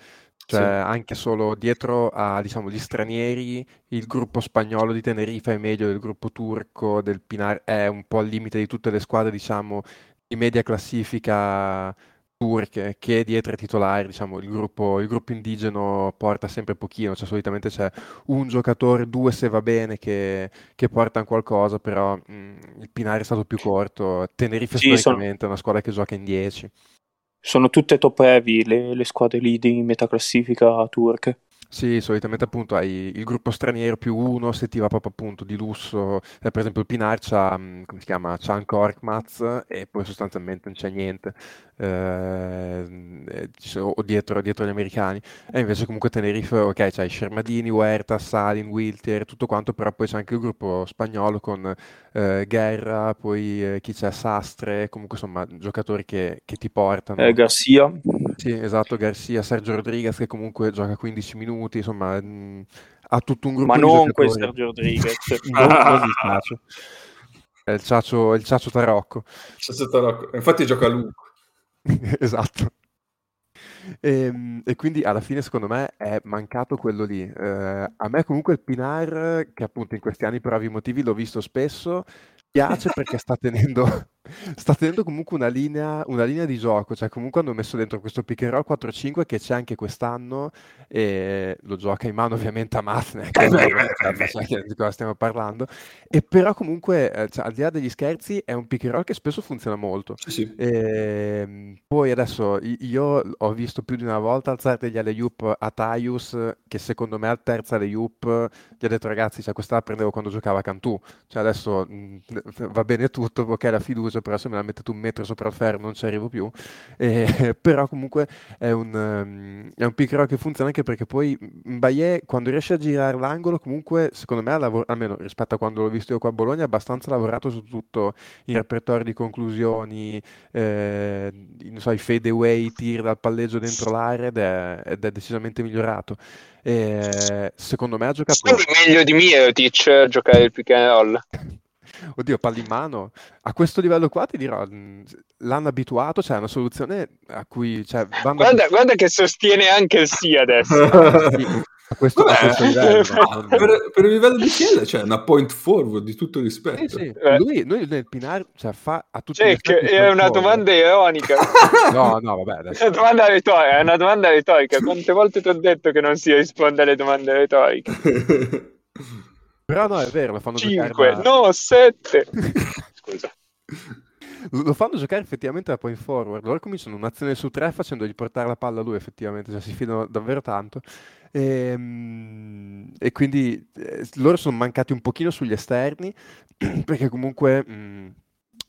[0.48, 0.64] Cioè, Sì.
[0.64, 6.00] anche solo dietro a, diciamo, gli stranieri, il gruppo spagnolo di Tenerife è meglio del
[6.00, 9.82] gruppo turco, del Pinar è un po' al limite di tutte le squadre, diciamo,
[10.28, 11.96] di media classifica
[12.38, 17.28] turche, che dietro ai titolari, diciamo, il gruppo, il gruppo indigeno porta sempre pochino, cioè
[17.28, 17.90] solitamente c'è
[18.28, 23.24] un giocatore, due se va bene, che, che portano qualcosa, però mh, il Pinar è
[23.24, 24.28] stato più corto.
[24.36, 26.70] Tenerife Sì, sono- storicamente è una squadra che gioca in 10.
[27.40, 31.44] Sono tutte top heavy le, le squadre lì di metaclassifica turche.
[31.76, 35.58] Sì, solitamente appunto hai il gruppo straniero più uno, se ti va proprio appunto di
[35.58, 39.86] lusso, Eh, per esempio il Pinar c'ha, mh, come si chiama, c'ha anche Korkmaz e
[39.86, 41.34] poi sostanzialmente non c'è niente,
[41.76, 42.86] eh,
[43.78, 45.20] o dietro, dietro gli americani,
[45.52, 50.16] e invece comunque Tenerife, ok, c'hai Shermadini, Huerta, Salin, Wiltier, tutto quanto, però poi c'è
[50.16, 51.74] anche il gruppo spagnolo con
[52.14, 57.22] eh, Guerra, poi eh, chi c'è, Sastre, comunque insomma giocatori che, che ti portano.
[57.22, 57.92] Eh, Garcia,
[58.36, 62.66] Sì, esatto, Garcia, Sergio Rodriguez che comunque gioca 15 minuti, insomma, mh,
[63.10, 64.32] ha tutto un gruppo ma di non quel.
[64.32, 65.16] Sergio Rodriguez.
[65.52, 66.60] Non, non il Ciacio.
[67.64, 69.24] È il Ciacio, è il Ciacio Tarocco.
[69.58, 70.36] C'è stato Rocco.
[70.36, 71.10] Infatti gioca lui.
[72.20, 72.72] Esatto.
[74.02, 77.22] Ehm, E, quindi alla fine secondo me è mancato quello lì.
[77.22, 81.14] Eh, a me comunque il Pinar, che appunto in questi anni per ovvi motivi l'ho
[81.14, 82.04] visto spesso,
[82.50, 84.10] piace perché sta tenendo,
[84.56, 88.24] sta tenendo comunque una linea, una linea di gioco, cioè comunque hanno messo dentro questo
[88.24, 90.52] pick and roll 4-5 che c'è anche quest'anno
[90.88, 95.68] e lo gioca in mano ovviamente a Maznek, Eh cioè, di cosa stiamo parlando,
[96.08, 99.04] e però comunque eh, cioè, al di là degli scherzi è un pick and roll
[99.04, 100.16] che spesso funziona molto.
[100.18, 100.54] Sì, sì.
[100.58, 106.38] Ehm, poi adesso io ho visto più di una volta alzare degli alley-oop a Taius
[106.68, 110.30] che secondo me al terzo alley-oop gli ha detto ragazzi, cioè, questa la prendevo quando
[110.30, 112.18] giocava a Cantù, cioè adesso mh,
[112.72, 115.54] va bene tutto, ok la fiducia, però se me la mettete un metro sopra il
[115.54, 116.50] ferro non ci arrivo più,
[116.98, 122.22] Eh, però comunque è un, ehm, è un pick che funziona anche perché poi Mbaye
[122.26, 125.90] quando riesce a girare l'angolo comunque secondo me ha lavor- almeno rispetto a quando l'ho
[125.90, 128.14] visto io qua a Bologna ha abbastanza lavorato su tutto
[128.46, 134.28] il repertorio di conclusioni eh, i- non so, i fadeaway, tir dal palleggio dentro l'area
[134.28, 136.16] ed è, ed è decisamente migliorato.
[136.64, 141.20] E, secondo me ha giocato, Sembra meglio di Mirotic a giocare il pick and roll.
[142.16, 143.12] oddio, palla in mano.
[143.44, 145.04] A questo livello qua ti dirò, mh,
[145.40, 150.00] l'hanno abituato, cioè è una soluzione a cui cioè, vanno Guarda, guarda che sostiene anche
[150.00, 150.74] il sì adesso.
[151.38, 151.46] sì,
[151.90, 153.46] a questo, a Vabbè, questo livello.
[153.48, 156.98] per, per il livello di Chiesa c'è una point forward di tutto Sì, rispetto.
[156.98, 157.14] sì.
[157.16, 157.38] Eh.
[157.38, 160.40] Lui, lui nel Pinar cioè, fa a tutti gli Cioè, che effetti è una qualcosa.
[160.40, 161.36] domanda ironica.
[161.92, 162.84] No, no, vabbè, adesso.
[162.84, 164.80] È una domanda retorica, è una domanda retorica.
[164.80, 167.92] Quante volte ti ho detto che non si risponde alle domande retoriche?
[169.66, 171.24] Però no, è vero, lo fanno giocare 5, da...
[171.24, 172.26] no, 7.
[172.94, 173.36] Scusa.
[174.52, 176.44] Lo fanno giocare effettivamente da point forward.
[176.46, 180.06] Loro cominciano un'azione su tre facendogli portare la palla a lui, effettivamente, cioè si fidano
[180.08, 180.82] davvero tanto.
[181.32, 186.14] Ehm, E, quindi eh, loro sono mancati un pochino sugli esterni,
[186.86, 188.16] perché comunque mh,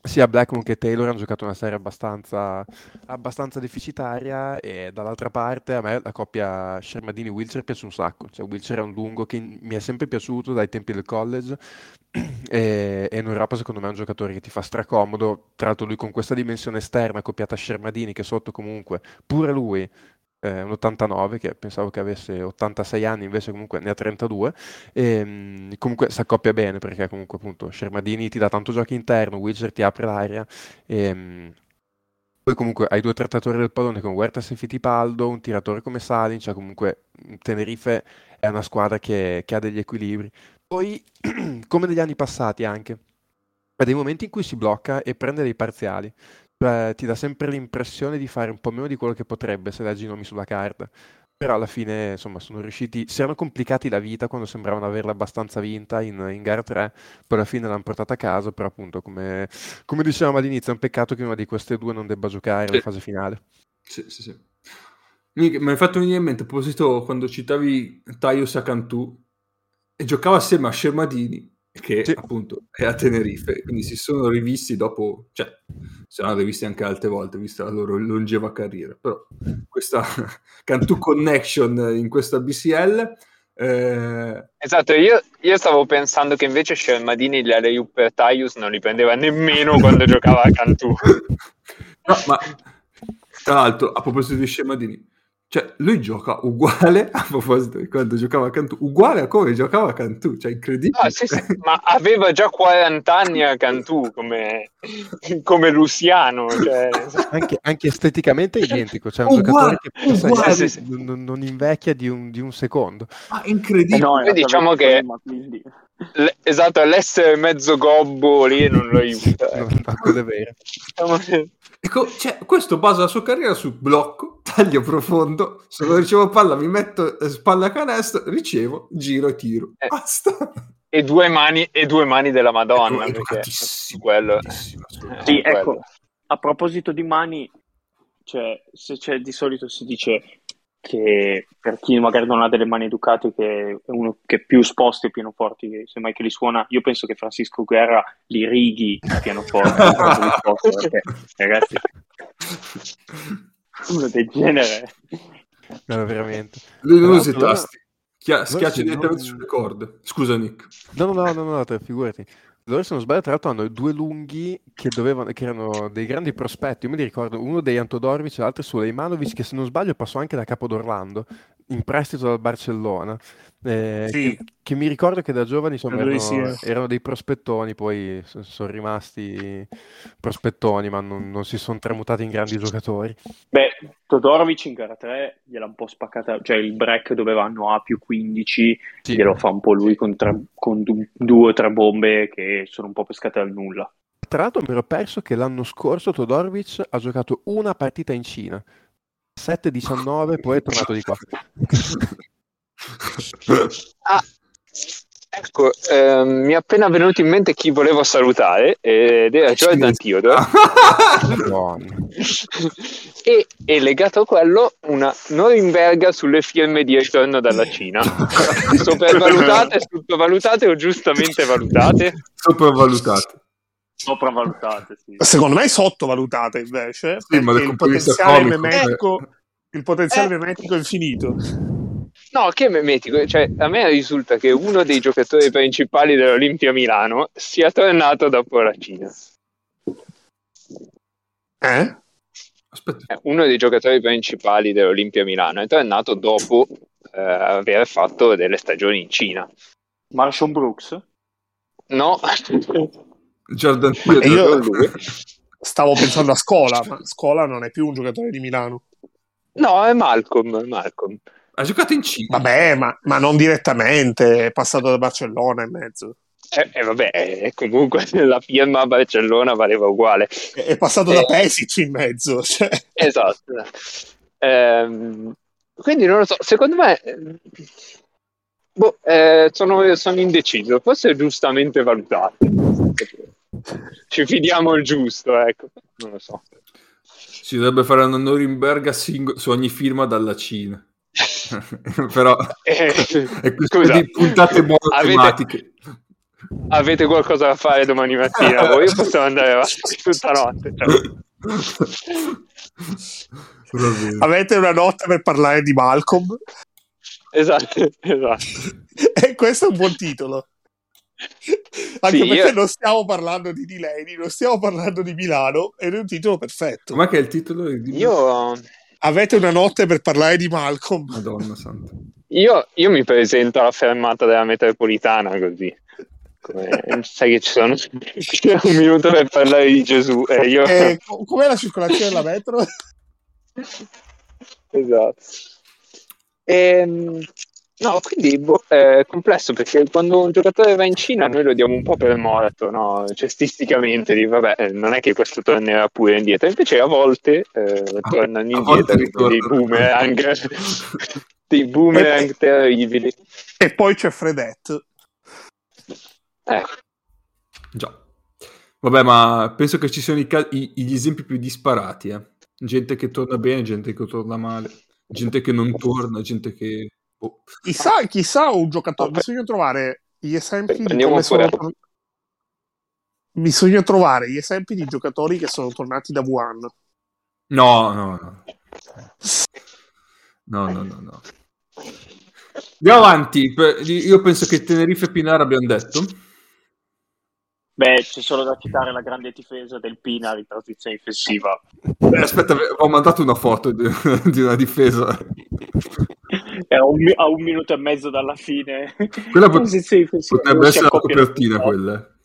[0.01, 2.65] sia Blackmon che Taylor hanno giocato una serie abbastanza,
[3.07, 8.27] abbastanza deficitaria e dall'altra parte a me la coppia Shermadini-Wilcher piace un sacco.
[8.29, 11.57] Cioè Wilcher è un lungo che mi è sempre piaciuto dai tempi del college
[12.49, 15.95] e, e Europa secondo me è un giocatore che ti fa stracomodo, tra l'altro lui
[15.95, 19.89] con questa dimensione esterna accoppiata a Shermadini che sotto comunque, pure lui
[20.39, 24.53] eh, un 89 che pensavo che avesse 86 anni invece comunque ne ha 32
[24.93, 29.37] e mm, comunque si accoppia bene perché comunque appunto Shermadini ti dà tanto gioco interno,
[29.37, 30.45] Wizard ti apre l'aria
[30.85, 31.47] e mm,
[32.47, 36.39] poi comunque hai due trattatori del pallone con Huertas e Fittipaldo, un tiratore come Salin,
[36.39, 37.07] cioè comunque
[37.41, 38.05] Tenerife
[38.39, 40.31] è una squadra che, che ha degli equilibri.
[40.65, 41.03] Poi,
[41.67, 42.97] come negli anni passati anche,
[43.75, 46.09] ha dei momenti in cui si blocca e prende dei parziali.
[46.61, 49.83] Cioè, ti dà sempre l'impressione di fare un po' meno di quello che potrebbe se
[49.83, 50.89] leggi i nomi sulla carta.
[51.37, 55.59] però alla fine insomma sono riusciti, si erano complicati la vita quando sembravano averla abbastanza
[55.61, 56.93] vinta in, in gara 3,
[57.27, 59.47] poi alla fine l'hanno portata a casa, però appunto come,
[59.85, 62.73] come dicevamo all'inizio è un peccato che una di queste due non debba giocare Sì.
[62.73, 63.41] la fase finale.
[63.81, 64.45] Sì, sì, sì.
[65.33, 69.23] Mi mi hai fatto venire in mente, a proposito, quando citavi Taio Sacantù,
[69.95, 72.13] e giocava assieme a Scermadini, che Sì.
[72.15, 75.47] appunto è a Tenerife, quindi si sono rivisti dopo, cioè,
[76.07, 79.17] si sono rivisti anche altre volte, vista la loro longeva carriera, però
[79.67, 80.03] questa
[80.63, 83.13] Cantù Connection in questa BCL...
[83.55, 88.79] eh, Esatto, io, io stavo pensando che invece Shermadini gli alley per Taius non li
[88.79, 90.87] prendeva nemmeno quando giocava a Cantù.
[90.87, 92.37] No, ma
[93.43, 95.09] tra l'altro, a proposito di Scermadini,
[95.49, 99.89] cioè lui gioca uguale a proposito di quando giocava a Cantù, uguale a come giocava
[99.91, 100.99] a Cantù, cioè incredibile.
[101.01, 104.71] Ah, sì, sì, ma aveva già 40 anni a Cantù come,
[105.43, 106.49] come Luciano.
[106.49, 106.89] Cioè...
[107.31, 110.53] Anche, anche esteticamente è identico, cioè un Uguale, giocatore che.
[110.55, 110.83] Sì, sì.
[110.87, 113.07] non, non invecchia di un, di un secondo.
[113.29, 113.99] Ma Eh incredibile.
[113.99, 115.03] no, Poi diciamo che-
[116.13, 119.49] L- esatto, l'essere mezzo gobbo lì non lo aiuta.
[119.55, 119.79] No, ecco.
[119.85, 120.51] no, quello è vero.
[121.79, 126.55] Ecco, cioè, questo basa la sua carriera sul blocco, taglio profondo, se non ricevo palla
[126.55, 129.73] mi metto eh, spalla canestro, ricevo, giro e tiro.
[129.77, 129.87] Eh.
[129.87, 130.51] Basta.
[130.89, 133.05] E due mani, e due mani della Madonna.
[133.05, 134.39] Ecco, perché educatissimo, quello.
[134.47, 134.75] Sì,
[135.41, 135.41] quello.
[135.41, 135.79] ecco,
[136.27, 137.49] a proposito di mani,
[138.23, 140.41] cioè, se c'è di solito si dice
[140.87, 144.61] che per chi magari non ha delle mani educate, che è uno che è più
[144.61, 148.97] sposta i pianoforti, che semmai che li suona, io penso che Francisco Guerra li righi
[149.03, 151.01] li sposta, perché,
[151.35, 151.75] ragazzi,
[153.93, 154.89] uno del genere.
[155.85, 156.59] No, veramente.
[156.81, 157.77] Lui non usa i tasti,
[158.17, 159.99] schiaccia direttamente sulle corde.
[160.03, 160.67] Scusa Nick.
[160.91, 162.25] No, no, no, no, no, te- figurati.
[162.69, 166.33] Loro, se non sbaglio, tra l'altro hanno due lunghi che, dovevano, che erano dei grandi
[166.33, 166.85] prospetti.
[166.85, 170.35] Io mi ricordo uno dei Antodorovic e l'altro Sulejmanovic, che se non sbaglio passò anche
[170.35, 171.25] da Capodorlando,
[171.67, 173.17] in prestito dal Barcellona.
[173.63, 174.35] eh, Sì.
[174.37, 176.55] che, che mi ricordo che da giovani insomma, erano, sì, eh.
[176.63, 179.67] erano dei prospettoni, poi sono rimasti
[180.19, 183.13] prospettoni, ma non, non si sono tramutati in grandi giocatori.
[183.49, 183.69] Beh,
[184.05, 187.99] Todorovic in gara 3 gliel'ha un po' spaccata, cioè il break dove vanno A più
[187.99, 189.15] 15 Sì.
[189.15, 192.87] glielo fa un po' lui con, tre- con du- due o tre bombe che sono
[192.87, 193.91] un po' pescate dal nulla.
[194.29, 198.63] Tra l'altro mi ero perso che l'anno scorso Todorovic ha giocato una partita in Cina.
[199.37, 201.15] 7-19, poi è tornato di qua.
[204.03, 204.23] Ah,
[205.29, 210.45] ecco, ehm, mi è appena venuto in mente chi volevo salutare ed era Theodore.
[211.27, 211.95] Madonna.
[213.23, 218.01] e, e legato a quello una Norimberga sulle firme di ritorno dalla Cina.
[218.83, 222.13] Sopravvalutate, sottovalutate o giustamente valutate?
[222.35, 223.46] Sopravvalutato.
[223.99, 225.15] Sopravvalutate, sì.
[225.17, 229.27] Secondo me sottovalutate invece, Sì, il potenziale memetico,
[229.71, 230.37] il potenziale Eh.
[230.37, 231.35] memetico è infinito.
[232.31, 237.71] No, che memetico, cioè a me risulta che uno dei giocatori principali dell'Olimpia Milano sia
[237.71, 239.11] tornato dopo la Cina.
[241.59, 241.97] Eh?
[242.69, 246.67] Aspetta, Eh, Uno dei giocatori principali dell'Olimpia Milano è tornato dopo
[247.11, 249.49] eh, aver fatto delle stagioni in Cina.
[250.13, 250.99] Marshall Brooks?
[251.87, 252.19] No,
[253.47, 254.27] Jordan Theodore.
[254.27, 254.91] io
[255.59, 258.83] stavo pensando a Scola, ma Scola non è più un giocatore di Milano.
[259.53, 261.17] no, è Malcolm, è Malcolm.
[261.55, 262.37] Ha giocato in Cina.
[262.37, 266.17] Vabbè, ma, ma non direttamente, è passato da Barcellona e mezzo.
[266.49, 270.29] E eh, vabbè, eh, comunque la firma a Barcellona valeva uguale.
[270.53, 271.15] È passato Eh.
[271.15, 272.41] da Pesic in mezzo.
[272.45, 272.69] Cioè.
[272.93, 273.53] Esatto.
[274.37, 275.33] Ehm,
[275.75, 277.17] quindi non lo so, secondo me eh,
[278.73, 282.35] boh, eh, sono, sono indeciso, forse è giustamente valutato.
[284.07, 285.69] Ci fidiamo il giusto, ecco.
[285.97, 286.43] Non lo so.
[287.01, 290.81] Si dovrebbe fare una Norimberga sing- su ogni firma dalla Cina.
[292.13, 292.93] Però Eh,
[293.41, 295.71] è scusa, di puntate monotematiche.
[296.69, 298.67] avete qualcosa da fare domani mattina?
[298.67, 300.73] Voi possiamo andare avanti tutta notte.
[300.75, 300.87] cioè.
[304.19, 306.37] Avete una notte per parlare di Malcolm?
[307.31, 308.45] Esatto, esatto.
[309.13, 310.47] E questo è un buon titolo.
[312.01, 315.93] Anche Sì, perché io- non stiamo parlando di Delaney, non stiamo parlando di Milano, ed
[315.95, 316.93] è un titolo perfetto.
[316.93, 317.69] Com'è che è il titolo?
[317.71, 318.55] di- Io,
[319.01, 321.05] Avete una notte per parlare di Malcolm?
[321.07, 321.91] Madonna santa.
[322.29, 325.75] io, io mi presento alla fermata della metropolitana così.
[326.39, 330.97] Come, sai che ci sono c'è un minuto per parlare di Gesù e io Eh,
[331.03, 332.59] co- com'è la circolazione della metro?
[334.71, 335.21] esatto
[336.49, 337.21] Ehm,
[337.79, 341.75] No, quindi boh, è complesso perché quando un giocatore va in Cina noi lo diamo
[341.75, 343.05] un po' per morto, no?
[343.13, 348.49] cestisticamente, di vabbè, non è che questo tornerà pure indietro, invece a volte eh, tornano
[348.49, 350.31] indietro dei boomerang,
[351.47, 353.13] dei boomerang terribili.
[353.57, 354.85] E poi c'è Fredette.
[356.45, 356.63] Eh.
[357.73, 358.05] Già.
[358.79, 362.25] Vabbè, ma penso che ci siano i, i, gli esempi più disparati, eh.
[362.59, 364.71] Gente che torna bene, gente che torna male,
[365.05, 366.89] gente che non torna, gente che
[367.61, 369.11] Chissà, chissà un giocatore.
[369.11, 371.73] Bisogna trovare gli esempi di come sono tor-
[373.31, 376.59] Bisogna trovare gli esempi di giocatori che sono tornati da Wuhan.
[377.47, 378.43] No, no, no.
[380.45, 381.21] No, no, no, no.
[382.79, 383.53] Andiamo avanti.
[383.83, 386.03] Io penso che Tenerife e Pinar abbiamo detto.
[387.73, 391.61] Beh, c'è solo da citare la grande difesa del Pinar in transizione difensiva.
[391.79, 393.87] Beh, aspetta, ho mandato una foto di,
[394.31, 395.15] di una difesa.
[396.67, 398.95] Era un, a un minuto e mezzo dalla fine.
[399.31, 399.69] Quella pot-
[400.27, 402.15] potrebbe essere la copertina quella.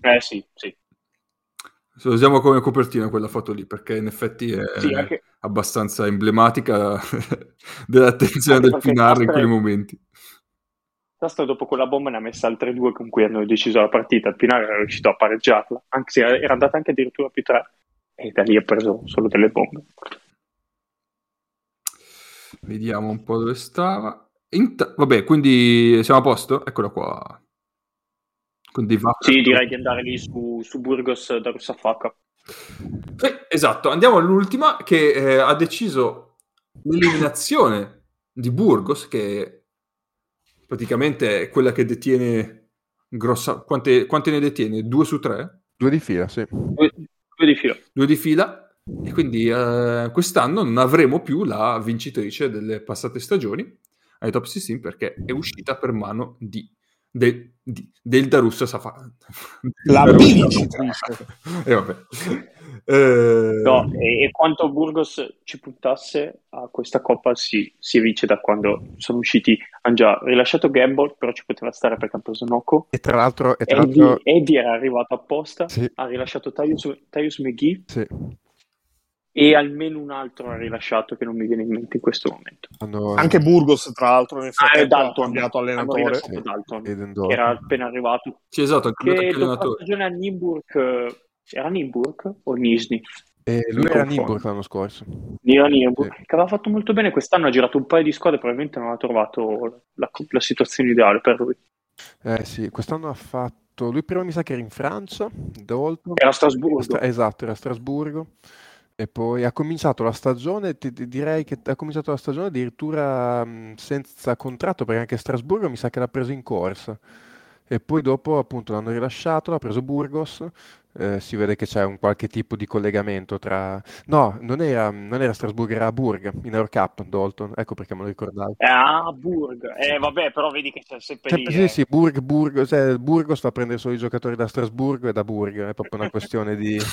[0.00, 0.76] Eh sì, sì.
[1.98, 5.22] Se usiamo come copertina quella foto lì, perché in effetti è sì, anche...
[5.40, 7.00] abbastanza emblematica
[7.88, 9.98] dell'attenzione anche del Pinar in quei momenti.
[11.16, 14.28] Tastra dopo quella bomba ne ha messa altre due con cui hanno deciso la partita.
[14.28, 17.70] Il Pinar era riuscito a pareggiarla, anche se era andata anche addirittura più tre.
[18.14, 19.84] E da lì ha preso solo delle bombe.
[22.66, 24.28] Vediamo un po' dove stava.
[24.50, 26.66] Int- Vabbè, quindi siamo a posto?
[26.66, 27.42] Eccola qua.
[28.72, 32.14] Quindi va sì, direi di andare lì su, su Burgos da Russafaka.
[33.22, 36.36] Eh, esatto, andiamo all'ultima che eh, ha deciso
[36.82, 38.02] l'eliminazione
[38.32, 39.64] di Burgos, che
[40.66, 42.70] praticamente è quella che detiene
[43.08, 43.60] grossa...
[43.60, 44.82] Quante, quante ne detiene?
[44.82, 45.62] Due su tre?
[45.76, 46.44] Due di fila, sì.
[46.50, 47.76] Due, due di fila.
[47.92, 48.65] Due di fila
[49.04, 53.78] e quindi eh, quest'anno non avremo più la vincitrice delle passate stagioni
[54.20, 56.70] ai Top 16 perché è uscita per mano di,
[57.10, 58.94] de, di del Darussa Safa.
[59.86, 61.26] La vincitrice.
[61.64, 61.96] e vabbè.
[62.84, 63.60] Eh...
[63.64, 68.94] No, e, e, quanto Burgos ci puntasse a questa coppa si, si vince da quando
[68.98, 69.58] sono usciti.
[69.82, 72.86] Hanno già rilasciato Gamble, però ci poteva stare perché hanno preso Noco.
[72.90, 74.24] E tra l'altro, e tra Eddie, l'altro...
[74.24, 75.90] Eddie era arrivato apposta, sì.
[75.96, 77.82] ha rilasciato Tyus McGee.
[77.86, 78.06] Sì
[79.38, 82.68] e almeno un altro ha rilasciato che non mi viene in mente in questo momento.
[82.78, 83.12] Hanno...
[83.16, 86.14] Anche Burgos, tra l'altro, nel frattempo ah, Dalton, ha cambiato allenatore.
[86.14, 88.40] Sì, Dalton, che era appena arrivato.
[88.48, 91.16] Sì, esatto, che dopo la stagione a Nimburg,
[91.50, 93.02] era Nimburg o Nisni?
[93.44, 95.04] Eh, lui era Nimburg l'anno scorso.
[95.42, 96.22] Era Nimburg, sì.
[96.24, 98.96] che aveva fatto molto bene quest'anno, ha girato un paio di squadre, probabilmente non ha
[98.96, 101.54] trovato la, la situazione ideale per lui.
[102.22, 103.90] Eh sì, quest'anno ha fatto...
[103.90, 106.14] Lui prima mi sa che era in Francia, Dalton.
[106.16, 106.80] Era a Strasburgo.
[106.80, 107.02] Stra...
[107.02, 108.28] Esatto, era a Strasburgo.
[108.98, 113.44] E poi ha cominciato la stagione, ti, ti direi che ha cominciato la stagione addirittura
[113.44, 116.98] mh, senza contratto, perché anche Strasburgo mi sa che l'ha preso in corsa.
[117.66, 120.42] E poi dopo appunto l'hanno rilasciato, l'ha preso Burgos
[120.98, 123.82] eh, si vede che c'è un qualche tipo di collegamento tra...
[124.06, 128.08] No, non era, non era Strasburgo, era Burg, in Eurocup, Dalton, ecco perché me lo
[128.08, 128.54] ricordavo.
[128.58, 131.52] Ah, Burg, eh vabbè, però vedi che c'è sempre cioè, lì.
[131.52, 131.68] Sì, eh.
[131.68, 135.68] sì, Burg, Burg, cioè, Burgos fa prendere solo i giocatori da Strasburgo e da Burg,
[135.68, 136.78] è proprio una questione di...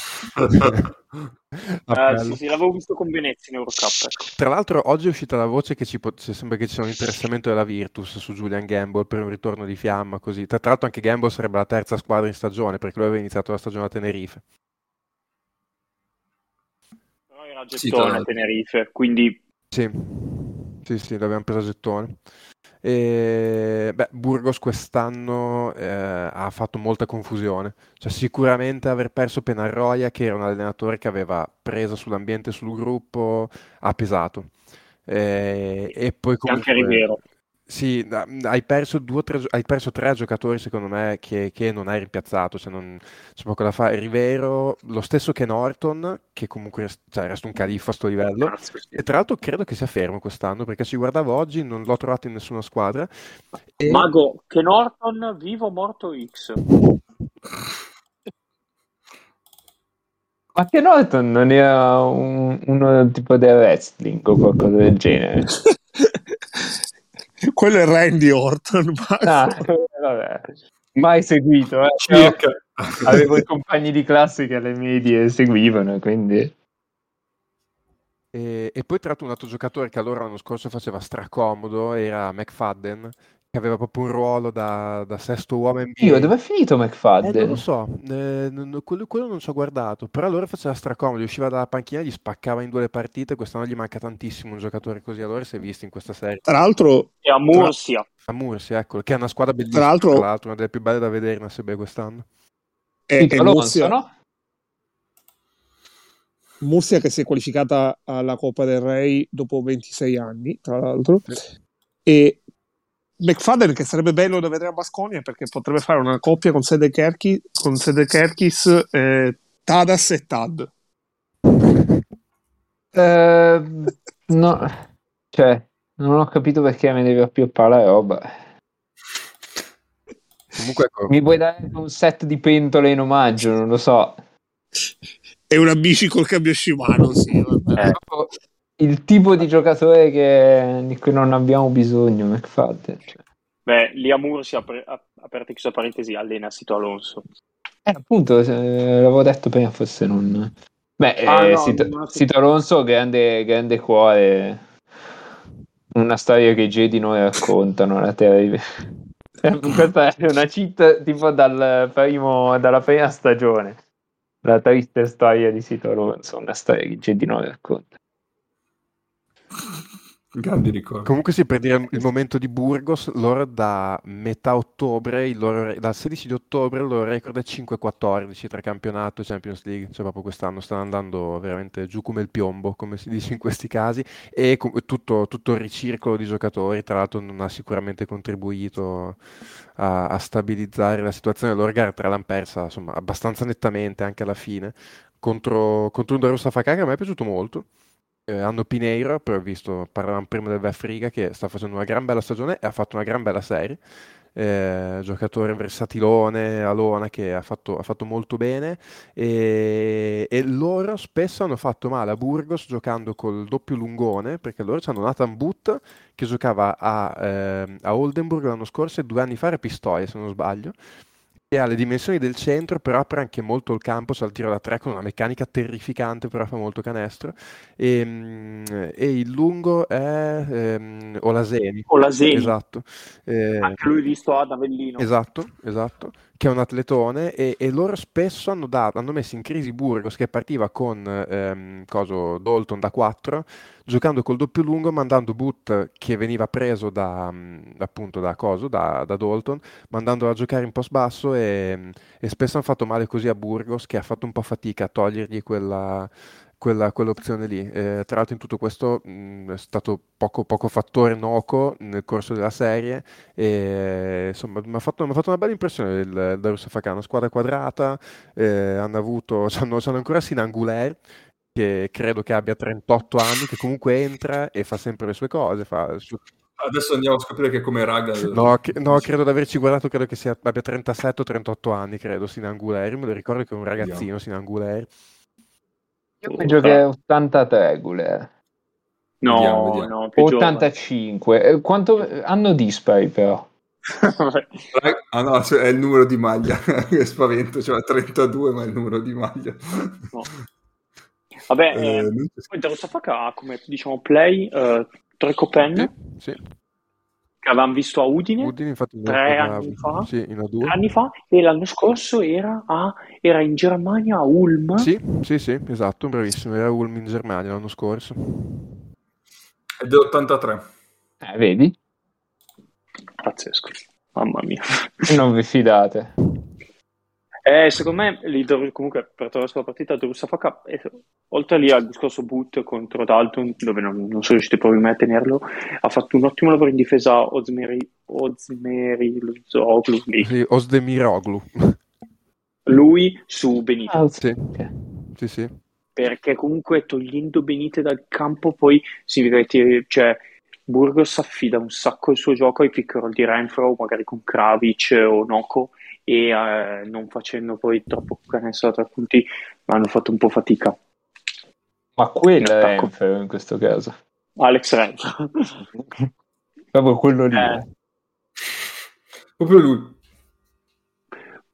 [1.85, 4.09] ah, sì, sì, l'avevo visto con Venezia in Eurocup.
[4.09, 4.25] Ecco.
[4.35, 6.89] Tra l'altro oggi è uscita la voce che ci pot- sembra che ci sia un
[6.89, 10.45] interessamento della Virtus su Julian Gamble per un ritorno di fiamma, così.
[10.45, 13.57] Tra l'altro anche Gamble sarebbe la terza squadra in stagione, perché lui aveva iniziato la
[13.57, 14.41] stagione Tenerife.
[17.27, 19.41] Però era gettone sì, Tenerife, quindi...
[19.69, 19.89] Sì,
[20.83, 22.17] sì, sì, l'abbiamo preso a gettone.
[22.81, 27.75] E, beh, Burgos quest'anno eh, ha fatto molta confusione.
[27.93, 32.75] Cioè, sicuramente aver perso Penarroia, che era un allenatore che aveva presa sull'ambiente e sul
[32.75, 34.49] gruppo, ha pesato.
[35.05, 36.71] E, e poi comunque...
[36.71, 37.19] Anche Rivero.
[37.65, 38.05] Sì,
[38.43, 42.59] hai perso, due, tre, hai perso tre giocatori secondo me che, che non hai rimpiazzato,
[42.59, 42.99] cioè non,
[43.33, 43.97] c'è poco da fare.
[43.97, 48.53] Rivero, lo stesso che Norton, che comunque cioè, resta un califfo a sto livello,
[48.89, 52.27] e tra l'altro credo che sia fermo quest'anno, perché ci guardavo oggi, non l'ho trovato
[52.27, 53.07] in nessuna squadra.
[53.77, 53.89] E...
[53.89, 56.53] Mago, che Norton vivo o morto X?
[60.55, 65.45] Ma che Norton non era un, uno tipo del wrestling o qualcosa del genere?
[67.53, 68.93] quello è Randy Orton.
[69.25, 69.47] Ah,
[70.01, 70.41] vabbè.
[70.93, 71.93] Mai seguito, eh.
[71.97, 72.51] Circa.
[73.05, 76.61] avevo i compagni di classe che alle medie seguivano, quindi...
[78.35, 82.31] E, e, poi tra l'altro un altro giocatore che allora l'anno scorso faceva stracomodo era
[82.31, 83.07] McFadden,
[83.53, 86.05] che aveva proprio un ruolo da, da sesto uomo NBA.
[86.05, 87.31] Io, dove è finito Eh, McFadden?
[87.41, 91.23] non lo so, eh, non- quello, quello non ci ho guardato, però allora faceva stracomodo,
[91.23, 95.03] usciva dalla panchina, gli spaccava in due le partite, quest'anno gli manca tantissimo un giocatore
[95.03, 96.39] così, allora si è visto in questa serie.
[96.41, 98.03] Tra l'altro, E a Mursia.
[98.25, 100.81] A Mursi, eccolo, che è una squadra bellissima, Tra l'altro- tra l'altro, una delle più
[100.81, 102.25] belle da vedere in ASB quest'anno.
[103.05, 104.11] è Alonso, Murcia, no?
[106.61, 111.21] Murcia che si è qualificata alla Coppa del Re dopo 26 anni, tra l'altro.
[111.25, 111.61] Sì.
[112.05, 112.42] E
[113.23, 116.89] McFadden che sarebbe bello da vedere a Basconia perché potrebbe fare una coppia con Sede
[116.89, 120.71] Kerkis, con Sede Kerkis eh, Tadas e Tad.
[122.95, 123.63] Eh,
[124.27, 124.67] no,
[125.29, 128.21] cioè, non ho capito perché mi devi appioppare la roba.
[130.55, 134.15] Comunque, ecco, Mi puoi dare un set di pentole in omaggio, non lo so.
[135.47, 137.91] E una bici col cambio Shimano, sì, vabbè.
[138.05, 138.27] Proprio
[138.83, 142.99] il tipo di giocatore che, di cui non abbiamo bisogno, McFadden.
[142.99, 143.23] Cioè.
[143.63, 147.23] Beh, lì a Mursia, apre- ap- aperta e chiusa parentesi, allena Sito Alonso.
[147.81, 150.51] Eh, appunto, eh, l'avevo detto prima, forse non...
[150.95, 154.59] Beh, Ah, eh, no, Sito, non Sito Alonso, grande, grande cuore,
[155.93, 158.61] una storia che i Jedi noi raccontano, la terribile.
[159.41, 163.75] Questa è una cheat tipo dal primo, dalla prima stagione.
[164.45, 167.97] La triste storia di Sito Alonso, una storia che i Jedi noi racconta.
[170.35, 171.05] Grandi ricordi.
[171.05, 176.25] Comunque sì, per dire il momento di Burgos, loro da metà ottobre, loro dal 16
[176.25, 180.59] di ottobre il loro record è 5-14 tra campionato e Champions League, cioè proprio quest'anno
[180.59, 185.27] stanno andando veramente giù come il piombo, come si dice in questi casi, e tutto,
[185.27, 189.17] tutto il ricircolo di giocatori, tra l'altro non ha sicuramente contribuito
[189.75, 194.33] a, a stabilizzare la situazione, loro gara 3 l'hanno persa insomma abbastanza nettamente anche alla
[194.33, 194.73] fine,
[195.19, 197.65] contro, contro un Darussa Fakà che a me è piaciuto molto.
[198.25, 202.05] Eh, hanno Pineiro, però visto, parlavamo prima del Vef Riga, che sta facendo una gran
[202.05, 203.77] bella stagione e ha fatto una gran bella serie.
[204.35, 208.77] Eh, giocatore versatilone, Alona, che ha fatto, ha fatto molto bene.
[209.13, 214.79] E, e loro spesso hanno fatto male a Burgos giocando col doppio lungone, perché loro
[214.85, 215.77] hanno Nathan Butt
[216.15, 220.17] che giocava a, ehm, a Oldenburg l'anno scorso e due anni fa era Pistoia, se
[220.17, 220.71] non sbaglio
[221.53, 224.59] che ha le dimensioni del centro, però apre anche molto il campo, il tiro da
[224.59, 227.33] tre con una meccanica terrificante, però fa molto canestro.
[227.75, 228.63] E, mm,
[228.95, 231.83] e il lungo è ehm, Olaseni.
[231.85, 232.33] Olaseni.
[232.33, 232.81] Esatto.
[233.23, 234.97] Eh, Anche lui visto ad Avellino.
[234.97, 236.11] Esatto, esatto,
[236.43, 240.17] che è un atletone e, e loro spesso hanno, dato, hanno messo in crisi Burgos
[240.17, 243.45] che partiva con ehm, coso, Dalton da 4,
[243.85, 249.05] giocando col doppio lungo, mandando Boot che veniva preso da, mh, appunto da coso, da,
[249.07, 253.29] da Dalton, mandandolo a giocare in post basso e, e spesso hanno fatto male così
[253.29, 256.09] a Burgos che ha fatto un po' fatica a togliergli quella,
[256.63, 257.59] quella- quell'opzione lì.
[257.69, 262.33] Eh, tra l'altro in tutto questo mh, è stato poco, poco fattore Noco nel corso
[262.33, 263.03] della serie
[263.35, 267.27] e insomma mi ha fatto, fatto una bella impressione il, il Darus Fakà, una squadra
[267.29, 267.99] quadrata,
[268.33, 270.97] eh, hanno avuto, c'hanno, c'hanno ancora Sinanguler
[271.51, 275.65] che credo che abbia 38 anni, che comunque entra e fa sempre le sue cose,
[275.65, 275.97] fa
[276.65, 278.13] Adesso andiamo a scoprire che come raga...
[278.31, 281.97] No, che- no, credo di averci guardato, credo che sia, abbia 37 o 38 anni,
[281.97, 284.87] credo, Sinanguler, me lo ricordo che è un ragazzino, Sinanguler.
[286.23, 288.31] Io penso che è 83, Guler.
[289.19, 289.99] No, Vediamo, vediamo.
[290.01, 290.55] no, più giovane.
[290.55, 291.43] 85.
[291.43, 293.47] Eh, Quanto hanno dispari però?
[295.11, 296.57] Ah no, cioè, è il numero di maglia,
[296.89, 299.53] che spavento, cioè 32 ma è il numero di maglia.
[300.11, 300.21] No.
[301.47, 305.75] Vabbè, Eh, eh, Darusafaka ha come diciamo play eh, tre copen
[306.17, 306.41] Sì, sì.
[307.43, 310.03] Che avevamo visto a Udine Udine infatti tre anni fa?
[310.05, 310.67] Sì, in tre A2.
[310.69, 314.75] anni fa e l'anno scorso era, a, era in Germania a Ulm.
[314.75, 318.15] Sì, sì, sì, esatto, bravissimo, era Ulm in Germania l'anno scorso.
[319.77, 320.61] È dell'83.
[321.17, 321.77] Eh, vedi?
[323.15, 323.69] Pazzesco,
[324.13, 324.61] mamma mia.
[325.17, 326.13] Non vi fidate.
[327.45, 330.81] Eh, secondo me, lì comunque per trovare la partita Darusafaka, eh,
[331.29, 335.41] oltre lì al discorso boot contro Dalton, dove non, non sono riusciti proprio a tenerlo,
[335.81, 340.23] ha fatto un ottimo lavoro in difesa Ozmeri, Ozmeri Zoglu, lì.
[340.23, 341.41] Sì, Osdemiroglu.
[342.65, 343.97] lui su Benito.
[343.97, 344.69] Ah, Sì, ok.
[345.17, 345.49] sì, sì.
[345.93, 348.81] perché comunque togliendo Benite dal campo poi
[349.29, 350.17] che ti- cioè,
[350.65, 354.95] Burgos affida un sacco il suo gioco ai pick roll di Renfro, magari con Kravic
[355.07, 355.71] o Noco
[356.03, 359.25] e eh, non facendo poi troppo canestro da tre punti
[359.65, 360.77] hanno fatto un po' fatica
[361.95, 362.77] Ma quello è.
[362.77, 363.95] Renfro in questo caso.
[364.37, 365.29] Alex Renfro
[366.71, 367.37] Proprio quello lì.
[367.37, 367.67] Eh.
[369.37, 369.95] Proprio lui.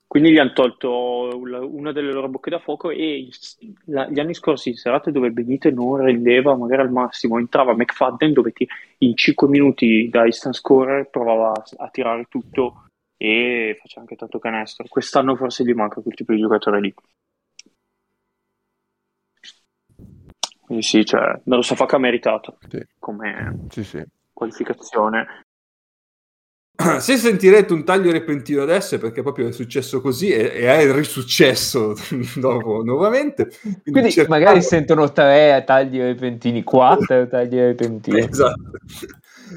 [0.08, 3.28] quindi gli hanno tolto una delle loro bocche da fuoco e
[3.84, 8.52] gli anni scorsi in serate dove Benite non rendeva magari al massimo, entrava McFadden dove
[8.54, 8.68] ti,
[9.00, 12.89] in 5 minuti da instant scorer provava a, a tirare tutto
[13.22, 14.86] e faceva anche tanto canestro.
[14.88, 16.94] Quest'anno forse gli manca quel tipo di giocatore lì.
[20.62, 22.82] Quindi sì, cioè, non lo so, ha meritato Sì.
[22.98, 24.04] come Sì, sì.
[24.32, 25.44] qualificazione.
[27.02, 30.82] Se sentirete un taglio repentino adesso è perché proprio è successo così e, e è
[30.84, 31.94] il risuccesso
[32.40, 33.50] dopo nuovamente.
[33.84, 38.20] Quindi cercavo- magari sentono tre tagli repentini, quattro tagli repentini.
[38.32, 38.72] Esatto.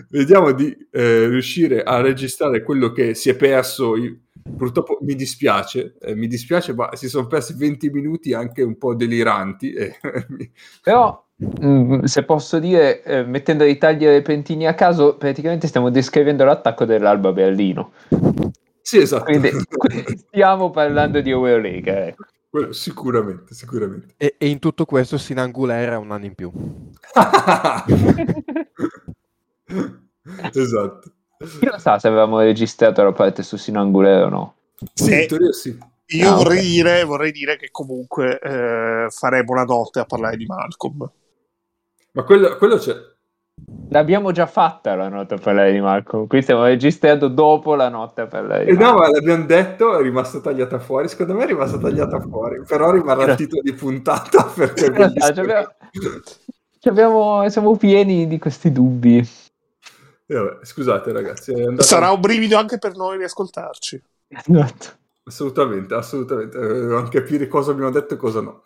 [0.09, 3.97] Vediamo di eh, riuscire a registrare quello che si è perso.
[3.97, 4.16] Io-
[4.56, 8.94] Purtroppo mi dispiace, eh, mi dispiace, ma si sono persi 20 minuti anche un po'
[8.94, 9.73] deliranti.
[9.73, 9.97] E
[10.31, 10.51] mi-
[10.82, 16.44] Però, mh, se posso dire, eh, mettendo i tagli repentini a caso, praticamente stiamo descrivendo
[16.44, 17.93] l'attacco dell'Alba Berlino.
[18.81, 19.24] sì, esatto.
[19.24, 22.06] Quindi, quindi stiamo parlando di Eurolega.
[22.09, 22.24] ecco.
[22.51, 24.14] Quello sicuramente, sicuramente.
[24.19, 26.51] E, e in tutto questo Sinangulera ha un anno in più.
[30.55, 31.11] esatto.
[31.59, 34.55] Chi lo sa se avevamo registrato la parte su Sinangulero o no?
[34.94, 35.77] Sì, Eh, in teoria sì.
[36.07, 40.44] Io Ah, vorrei, dire, vorrei dire che comunque eh, faremo una notte a parlare di
[40.47, 41.11] Malcolm.
[42.12, 42.94] Ma quello, quello c'è.
[43.90, 46.27] L'abbiamo già fatta la nota a parlare di Marco.
[46.27, 50.03] Qui stiamo registrando dopo la notte a parlare di Eh no, ma l'abbiamo detto, è
[50.03, 51.09] rimasta tagliata fuori.
[51.09, 55.66] Secondo me è rimasta tagliata fuori, però rimarrà il titolo di puntata perché Ci abbiamo-
[56.82, 59.27] abbiamo- siamo pieni di questi dubbi.
[60.33, 64.03] Eh, vabbè, scusate ragazzi, è andato- Sarà un brivido anche per noi riascoltarci.
[64.29, 65.01] Esatto.
[65.25, 68.63] assolutamente, assolutamente, eh, anche capire cosa abbiamo detto e cosa no.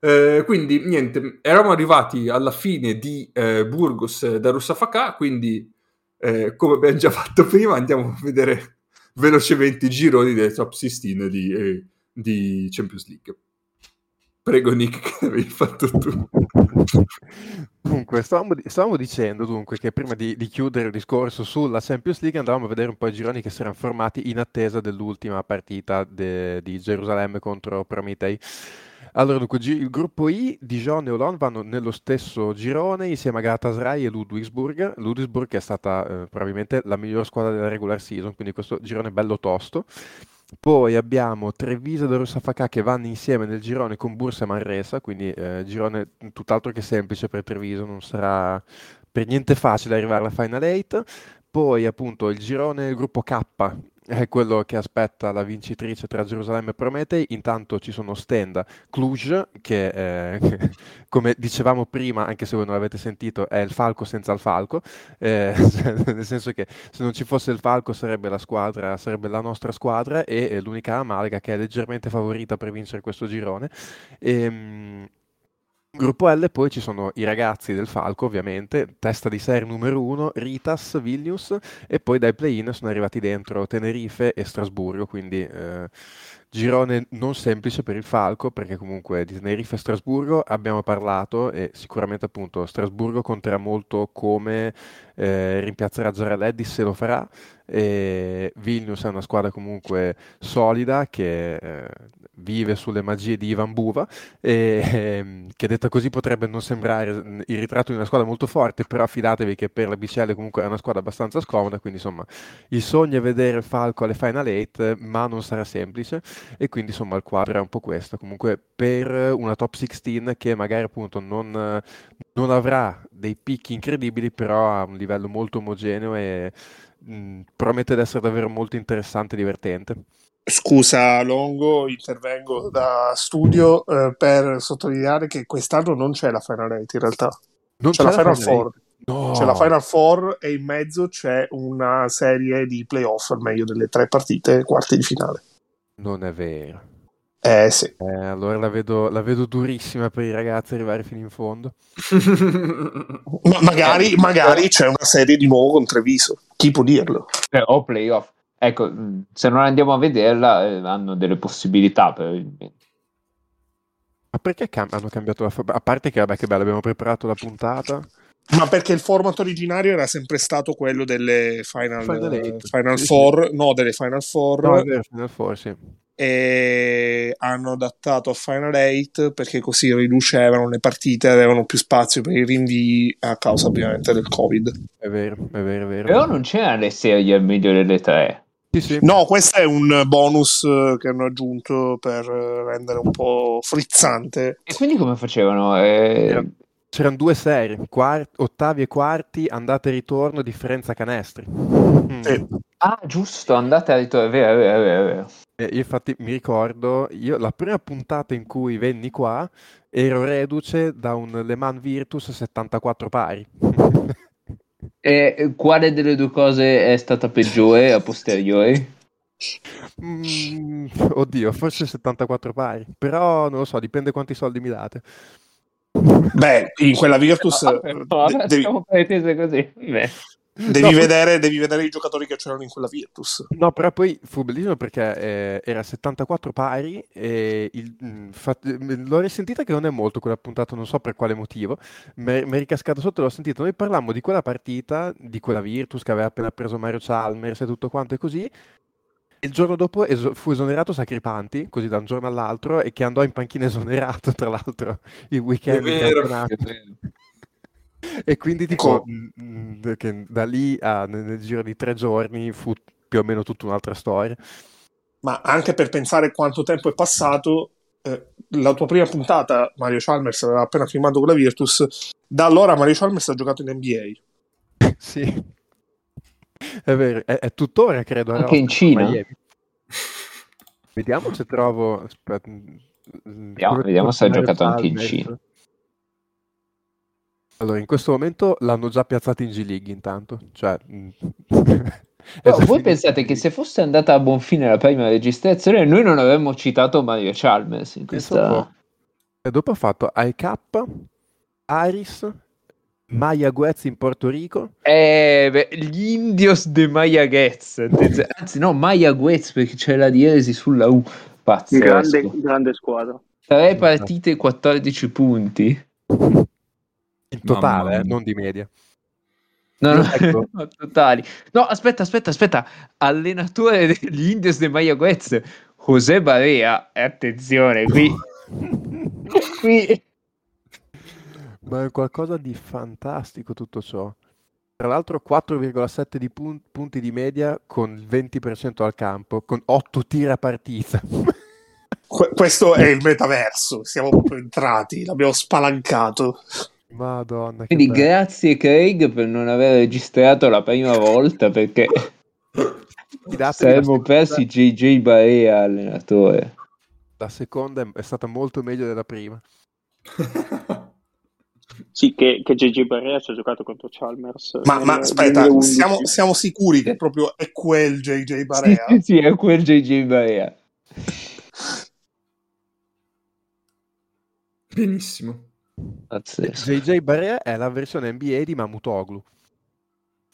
[0.00, 5.70] Eh, quindi niente, eravamo arrivati alla fine di eh, Burgos da Russafaka, quindi
[6.16, 8.78] eh, come abbiamo già fatto prima andiamo a vedere
[9.14, 13.36] velocemente i gironi delle top 16 di, eh, di Champions League.
[14.50, 16.28] Prego Nick, che avevi fatto tu.
[17.80, 22.36] Dunque, stavamo, stavamo dicendo dunque che prima di, di chiudere il discorso sulla Champions League
[22.36, 26.02] andavamo a vedere un po' i gironi che si erano formati in attesa dell'ultima partita
[26.02, 28.36] de- di Gerusalemme contro Prometei.
[29.12, 34.04] Allora, dunque, il gruppo I, Dijon e Olon vanno nello stesso girone insieme a Galatasaray
[34.04, 34.94] e Ludwigsburg.
[34.96, 39.38] Ludwigsburg è stata eh, probabilmente la miglior squadra della regular season, quindi questo girone bello
[39.38, 39.84] tosto.
[40.58, 45.30] Poi abbiamo Treviso e Russafaka che vanno insieme nel girone con Bursa e Manresa, quindi
[45.30, 48.62] eh, girone tutt'altro che semplice per Treviso, non sarà
[49.10, 51.04] per niente facile arrivare alla Final 8.
[51.50, 53.40] Poi appunto il girone, il gruppo K
[54.06, 57.26] è quello che aspetta la vincitrice tra Gerusalemme e Prometei.
[57.30, 60.70] Intanto ci sono Stenda, Cluj, che eh,
[61.08, 64.80] come dicevamo prima, anche se voi non l'avete sentito, è il falco senza il falco,
[65.18, 65.54] eh,
[66.06, 69.72] nel senso che se non ci fosse il falco sarebbe la squadra, sarebbe la nostra
[69.72, 73.70] squadra e eh, l'unica Malaga che è leggermente favorita per vincere questo girone.
[74.18, 75.06] Ehm,
[75.92, 80.30] Gruppo L poi ci sono i ragazzi del Falco, ovviamente, testa di serie numero uno,
[80.32, 81.56] Ritas, Vilnius,
[81.88, 85.88] e poi dai play-in sono arrivati dentro Tenerife e Strasburgo, quindi eh,
[86.48, 91.72] girone non semplice per il Falco, perché comunque di Tenerife e Strasburgo abbiamo parlato e
[91.74, 94.72] sicuramente appunto Strasburgo conterà molto come
[95.16, 97.28] eh, rimpiazzerà Giarelleddi se lo farà.
[97.66, 101.88] E Vilnius è una squadra comunque solida che eh,
[102.42, 104.06] vive sulle magie di Ivan Buva
[104.40, 108.46] e, ehm, che detta così potrebbe non sembrare mm, il ritratto di una squadra molto
[108.46, 112.24] forte, però fidatevi che per la BCL comunque è una squadra abbastanza scomoda, quindi insomma
[112.68, 116.22] il sogno è vedere Falco alle Final 8, ma non sarà semplice
[116.56, 120.54] e quindi insomma il quadro è un po' questo, comunque per una top 16 che
[120.54, 121.80] magari appunto non,
[122.32, 126.52] non avrà dei picchi incredibili, però ha un livello molto omogeneo e
[126.98, 129.94] mh, promette di essere davvero molto interessante e divertente.
[130.50, 136.96] Scusa Longo, intervengo da studio eh, per sottolineare che quest'anno non c'è la Final 8
[136.96, 137.28] in realtà.
[137.78, 138.64] Non c'è, la Final Final Four.
[138.66, 138.88] Eight?
[139.06, 139.32] No.
[139.32, 143.88] C'è la Final Four e in mezzo c'è una serie di playoff, al meglio delle
[143.88, 145.42] tre partite, quarti di finale.
[146.02, 146.88] Non è vero.
[147.42, 147.86] Eh sì.
[147.86, 151.72] Eh, allora la vedo, la vedo durissima per i ragazzi arrivare fino in fondo.
[153.44, 156.38] Ma magari, magari c'è una serie di nuovo con Treviso.
[156.54, 157.26] Chi può dirlo?
[157.50, 158.28] Eh, o playoff.
[158.62, 162.84] Ecco, mh, se non andiamo a vederla, eh, hanno delle possibilità probabilmente.
[164.30, 165.72] Ma perché cam- hanno cambiato la forma?
[165.72, 168.06] A parte che, vabbè, che bello, abbiamo preparato la puntata.
[168.56, 172.56] Ma perché il format originario era sempre stato quello delle Final, Final.
[172.60, 172.98] Final.
[172.98, 174.62] Four, no, delle Final Four.
[174.62, 175.74] No, vero, Final Four, sì.
[176.14, 182.32] e hanno adattato a Final 8 perché così riducevano le partite, avevano più spazio per
[182.36, 184.70] i rinvii a causa ovviamente del Covid.
[184.98, 186.06] È vero, è vero, è vero.
[186.06, 188.44] Però non c'erano le serie al meglio delle tre.
[188.72, 188.98] Sì, sì.
[189.02, 194.60] No, questo è un bonus eh, che hanno aggiunto per eh, rendere un po' frizzante.
[194.62, 195.76] E quindi come facevano?
[195.76, 196.44] Eh, Era-
[196.88, 201.46] C'erano due serie, quart- ottavi e quarti, andata e ritorno, differenza canestri.
[201.48, 202.20] Mm.
[202.22, 202.44] Sì.
[202.78, 205.26] Ah, giusto, andate a ritorno, è vero, è vero, è vero.
[205.54, 209.48] E io infatti mi ricordo, io la prima puntata in cui venni qua
[209.88, 213.46] ero reduce da un Le Mans Virtus 74 pari.
[215.00, 218.98] E quale delle due cose è stata peggiore a posteriori?
[220.04, 225.02] Mm, oddio, forse 74 pari, però non lo so, dipende quanti soldi mi date.
[225.92, 229.72] Beh, in quella Virtus No, eh, però, de- devi, così.
[229.74, 230.10] Beh.
[230.66, 233.44] Devi No, vedere, devi vedere i giocatori che c'erano in quella Virtus.
[233.52, 239.06] No, però poi fu bellissimo perché eh, era 74 pari e il, mm, fa- mm,
[239.08, 241.76] l'ho risentita che non è molto quella puntata, non so per quale motivo,
[242.16, 243.62] mi mi è ricascata sotto e l'ho sentita.
[243.62, 247.66] Noi parlammo di quella partita, di quella Virtus che aveva appena preso Mario Chalmers e
[247.66, 248.44] tutto quanto e così.
[248.44, 248.52] e
[249.42, 253.22] Il giorno dopo es- fu esonerato Sacripanti, così da un giorno all'altro, e che andò
[253.24, 255.00] in panchina esonerato, tra l'altro,
[255.30, 256.22] il weekend È vero.
[256.44, 256.96] È vero.
[258.24, 259.04] E quindi tipo, Ecco.
[259.08, 262.72] mm, mm, che da lì a, nel, nel giro di tre giorni fu
[263.08, 264.36] più o meno tutta un'altra storia.
[265.20, 267.70] Ma anche per pensare quanto tempo è passato,
[268.02, 272.74] eh, la tua prima puntata, Mario Chalmers aveva appena firmato con la Virtus, da allora
[272.74, 274.20] Mario Chalmers ha giocato in NBA.
[275.00, 275.22] Sì,
[276.84, 278.32] è vero, è, è tuttora credo.
[278.32, 279.02] Anche in Cina?
[279.08, 279.36] Miami.
[280.92, 282.02] Vediamo se trovo.
[282.04, 282.50] aspetta,
[283.22, 284.96] Vediamo- vediamo se ha giocato anche in.
[284.98, 285.38] Cina.
[287.60, 290.38] Allora, in questo momento l'hanno già piazzato in G League intanto.
[290.52, 291.08] Cioè, mm,
[291.48, 296.02] già voi finito pensate che se fosse andata a buon fine la prima registrazione, noi
[296.02, 298.72] non avremmo citato Mario Chalmers in questa...
[299.42, 300.52] E dopo ha fatto AEK,
[301.66, 302.30] Aris,
[303.06, 304.72] Maya Guez in Porto Rico.
[304.82, 307.22] Eh, beh, gli Indios de Maya.
[307.22, 308.28] Attenzione.
[308.38, 311.02] Anzi, no, Maya Guez perché c'è la diesi sulla U.
[311.42, 311.84] Pazzesco.
[311.84, 313.18] Grande, grande squadra.
[313.46, 315.86] Tre partite, 14 punti.
[317.32, 318.68] In totale, eh, non di media.
[319.78, 320.48] No, no, Ecco.
[320.52, 321.22] no, totali.
[321.52, 322.66] No, aspetta, aspetta, aspetta.
[322.98, 325.40] Allenatore degli Indios de Maya Guez,
[325.86, 326.90] José Barea.
[326.92, 328.12] E Attenzione, qui...
[329.60, 330.02] qui...
[331.60, 334.12] Ma è qualcosa di fantastico tutto ciò.
[334.76, 340.06] Tra l'altro 4,7 di pun- punti di media con il 20% al campo, con 8
[340.06, 341.00] tiri a partita.
[342.06, 346.40] Que- questo è il metaverso, siamo proprio entrati, l'abbiamo spalancato.
[346.92, 347.98] Madonna, Quindi bello.
[347.98, 351.86] grazie Craig per non aver registrato la prima volta perché
[353.52, 356.56] saremmo seconda- persi JJ Barea allenatore.
[357.18, 359.40] La seconda è- stata molto meglio della prima.
[361.92, 364.60] Sì, che, che JJ Barrea ci ha giocato contro Chalmers.
[364.64, 365.72] Ma, nel ma aspetta, 2011.
[365.72, 368.86] siamo, siamo sicuri che proprio è quel JJ Sì, Barea?
[368.88, 370.54] sì, sì, è quel JJ Barea.
[374.74, 375.49] Benissimo.
[376.06, 376.72] Pazzesco.
[376.72, 379.22] JJ Barea è la versione NBA di Mamutoglu.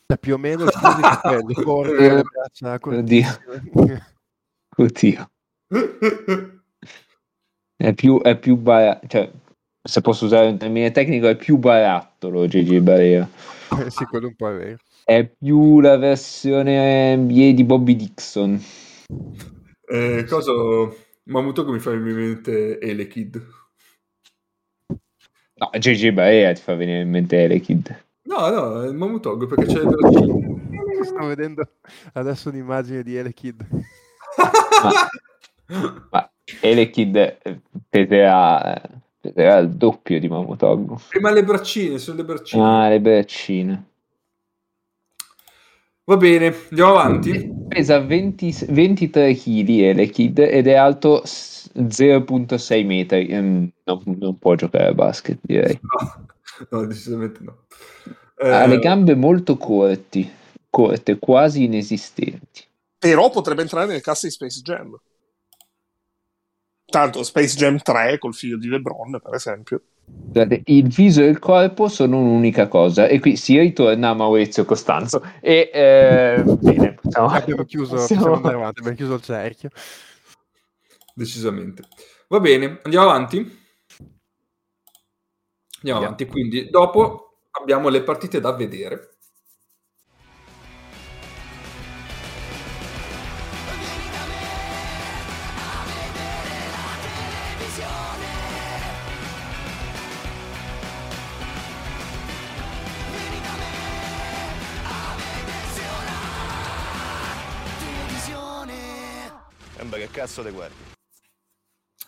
[0.06, 4.14] Cioè, più o meno il quello, corre, le braccia cortissime.
[4.76, 5.30] Oddio.
[7.76, 9.30] È più, è più bara- cioè,
[9.82, 13.28] se posso usare un termine tecnico, è più barattolo JJ Barea.
[13.88, 14.76] sì, quello un po' è vero.
[15.04, 18.60] È più la versione NBA di Bobby Dixon.
[19.88, 20.52] Eh, cosa...
[21.28, 23.42] Mamutoku mi fa venire in mente Elekid.
[25.58, 28.04] No, JJ Barea ti fa venire in mente Elekid.
[28.24, 31.04] No, no, è Mamutoku perché c'è il.
[31.04, 31.66] Sto vedendo
[32.12, 33.66] adesso un'immagine di Elekid.
[34.82, 35.08] Ma,
[36.10, 36.30] ma
[36.60, 38.78] Elekid eh, peserà,
[39.18, 41.00] peserà il doppio di Mamotogo.
[41.12, 42.62] Eh, Ma le braccine, sono le braccine.
[42.62, 43.84] Ah, le braccine.
[46.08, 47.52] Va bene, andiamo avanti.
[47.68, 53.26] Pesa 20 23 kg Elekid ed è alto s- 0.6 metri.
[53.26, 55.78] Ehm, Non, non può giocare a basket, direi.
[56.70, 57.66] No, no, decisamente no.
[58.38, 60.30] Ha Eh, le gambe molto corti,
[60.70, 62.64] corte, quasi inesistenti.
[62.98, 64.98] Però potrebbe entrare nel cast di Space Jam.
[66.86, 69.82] Tanto Space Jam 3 col figlio di LeBron, per esempio.
[70.08, 74.64] Guardate, Il viso e il corpo sono un'unica cosa, e qui si ritorna a Maurizio
[74.64, 75.22] Costanzo.
[75.40, 79.70] E eh, bene, possiamo, Abbiamo chiuso, possiamo- possiamo andare avanti, abbiamo chiuso il cerchio.
[81.14, 81.82] Decisamente.
[82.28, 83.38] Va bene, andiamo avanti.
[83.38, 83.58] Andiamo
[85.80, 86.04] Andiamo.
[86.04, 89.15] avanti, quindi dopo abbiamo le partite da vedere.
[110.16, 110.76] Cazzo le guardi?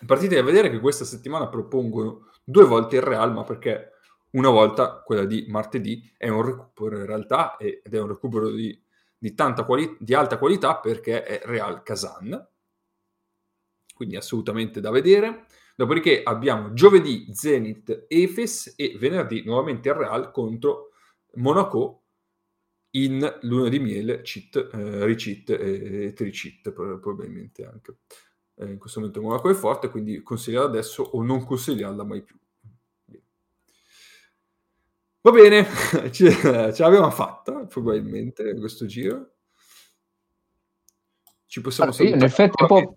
[0.07, 3.93] Partite da vedere che questa settimana propongono due volte il Real, ma perché
[4.31, 8.83] una volta, quella di martedì, è un recupero in realtà ed è un recupero di,
[9.19, 9.35] di,
[9.67, 12.49] quali- di alta qualità perché è Real Kazan,
[13.95, 15.45] quindi assolutamente da vedere.
[15.77, 20.93] Dopodiché abbiamo giovedì Zenit Efes e venerdì nuovamente il Real contro
[21.35, 22.08] Monaco
[23.05, 27.97] in luna di miele, cheat, eh, recheat e tricheat probabilmente anche.
[28.55, 32.37] Eh, in questo momento Monaco è forte, quindi consigliarla adesso o non consigliarla mai più.
[35.21, 35.65] Va bene,
[36.11, 39.35] ce, ce l'abbiamo fatta probabilmente questo giro.
[41.47, 42.97] Ci possiamo allora, io, nel frattempo,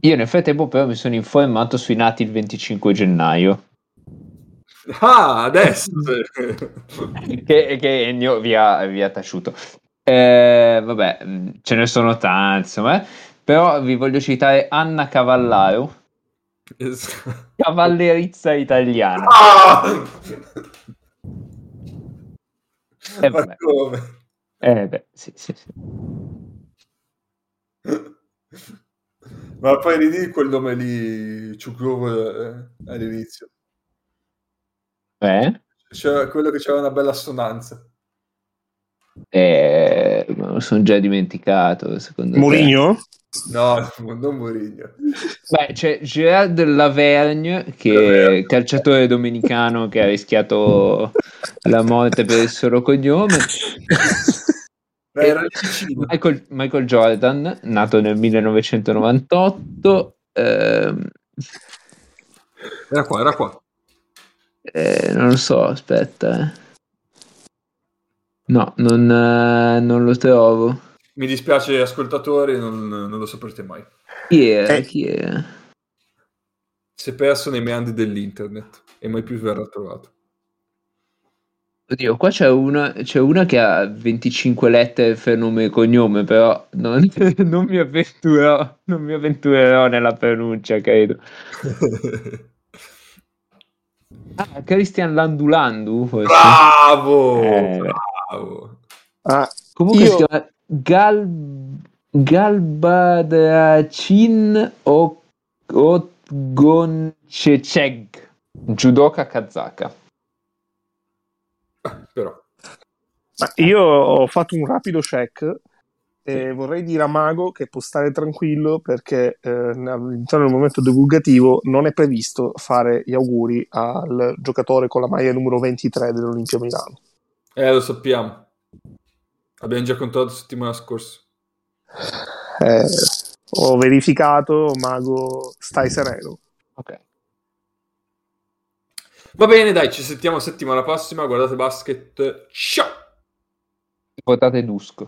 [0.00, 3.67] io nel frattempo però mi sono informato sui nati il 25 gennaio.
[5.00, 5.90] Ah, adesso!
[7.44, 9.54] che, che Ennio vi ha, vi ha taciuto.
[10.02, 11.18] Eh, vabbè,
[11.62, 13.06] ce ne sono tanti, insomma, eh.
[13.44, 15.94] però vi voglio citare Anna Cavallaro,
[17.56, 19.26] cavallerizza italiana.
[19.26, 20.06] Ah!
[23.20, 24.16] Eh, Ma come?
[24.58, 25.66] Eh beh, sì, sì, sì.
[29.60, 33.50] Ma poi ridì quel nome lì, Ciucrovo eh, all'inizio.
[35.18, 35.60] Eh?
[35.90, 37.82] C'era quello che c'era una bella assonanza.
[39.28, 41.98] Eh, me sono già dimenticato.
[41.98, 42.98] Secondo Mourinho?
[43.52, 44.94] No, non Mourinho.
[45.50, 51.12] Beh, c'è Gerard Lavergne, che è calciatore domenicano che ha rischiato
[51.62, 53.36] la morte per il solo cognome.
[55.12, 60.16] Michael, Michael, Jordan, nato nel 1998.
[60.32, 61.08] Ehm...
[62.90, 63.62] Era qua, era qua.
[64.72, 66.40] Eh, non lo so, aspetta.
[66.40, 66.66] Eh.
[68.46, 70.80] No, non, eh, non, lo trovo.
[71.14, 73.84] Mi dispiace, ascoltatori, non, non lo saprete mai.
[74.28, 74.78] Chi è?
[74.78, 74.82] Eh.
[74.82, 75.44] Chi è?
[76.94, 80.12] Si è perso nei meandri dell'internet e mai più verrà trovato.
[81.90, 86.68] Oddio, qua c'è una, c'è una che ha 25 lettere per nome e cognome, però
[86.72, 87.08] non,
[87.38, 91.18] non, mi avventurerò, non mi avventurerò nella pronuncia, credo.
[94.38, 96.28] Ah, Christian Landulandu, forse.
[96.28, 97.42] Bravo!
[97.42, 98.78] Eh, bravo.
[99.22, 100.10] Ah, Comunque io...
[100.10, 101.28] si chiama Gal...
[102.10, 105.22] Galbadracin o...
[105.70, 108.08] Otgonceceg,
[108.74, 109.92] judoka kazaka.
[111.82, 112.34] Ah, però.
[113.38, 115.60] Ma io ho fatto un rapido check
[116.28, 121.60] e vorrei dire a Mago che può stare tranquillo perché eh, all'interno del momento divulgativo
[121.62, 127.00] non è previsto fare gli auguri al giocatore con la maglia numero 23 dell'Olimpia Milano.
[127.54, 128.46] Eh, lo sappiamo.
[129.60, 131.18] Abbiamo già contato settimana scorsa.
[132.58, 132.84] Eh,
[133.50, 136.38] ho verificato, Mago, stai sereno.
[136.74, 137.00] Ok.
[139.32, 141.24] Va bene, dai, ci sentiamo settimana prossima.
[141.24, 142.48] Guardate basket.
[142.50, 142.86] Ciao!
[144.22, 145.06] Votate Dusk.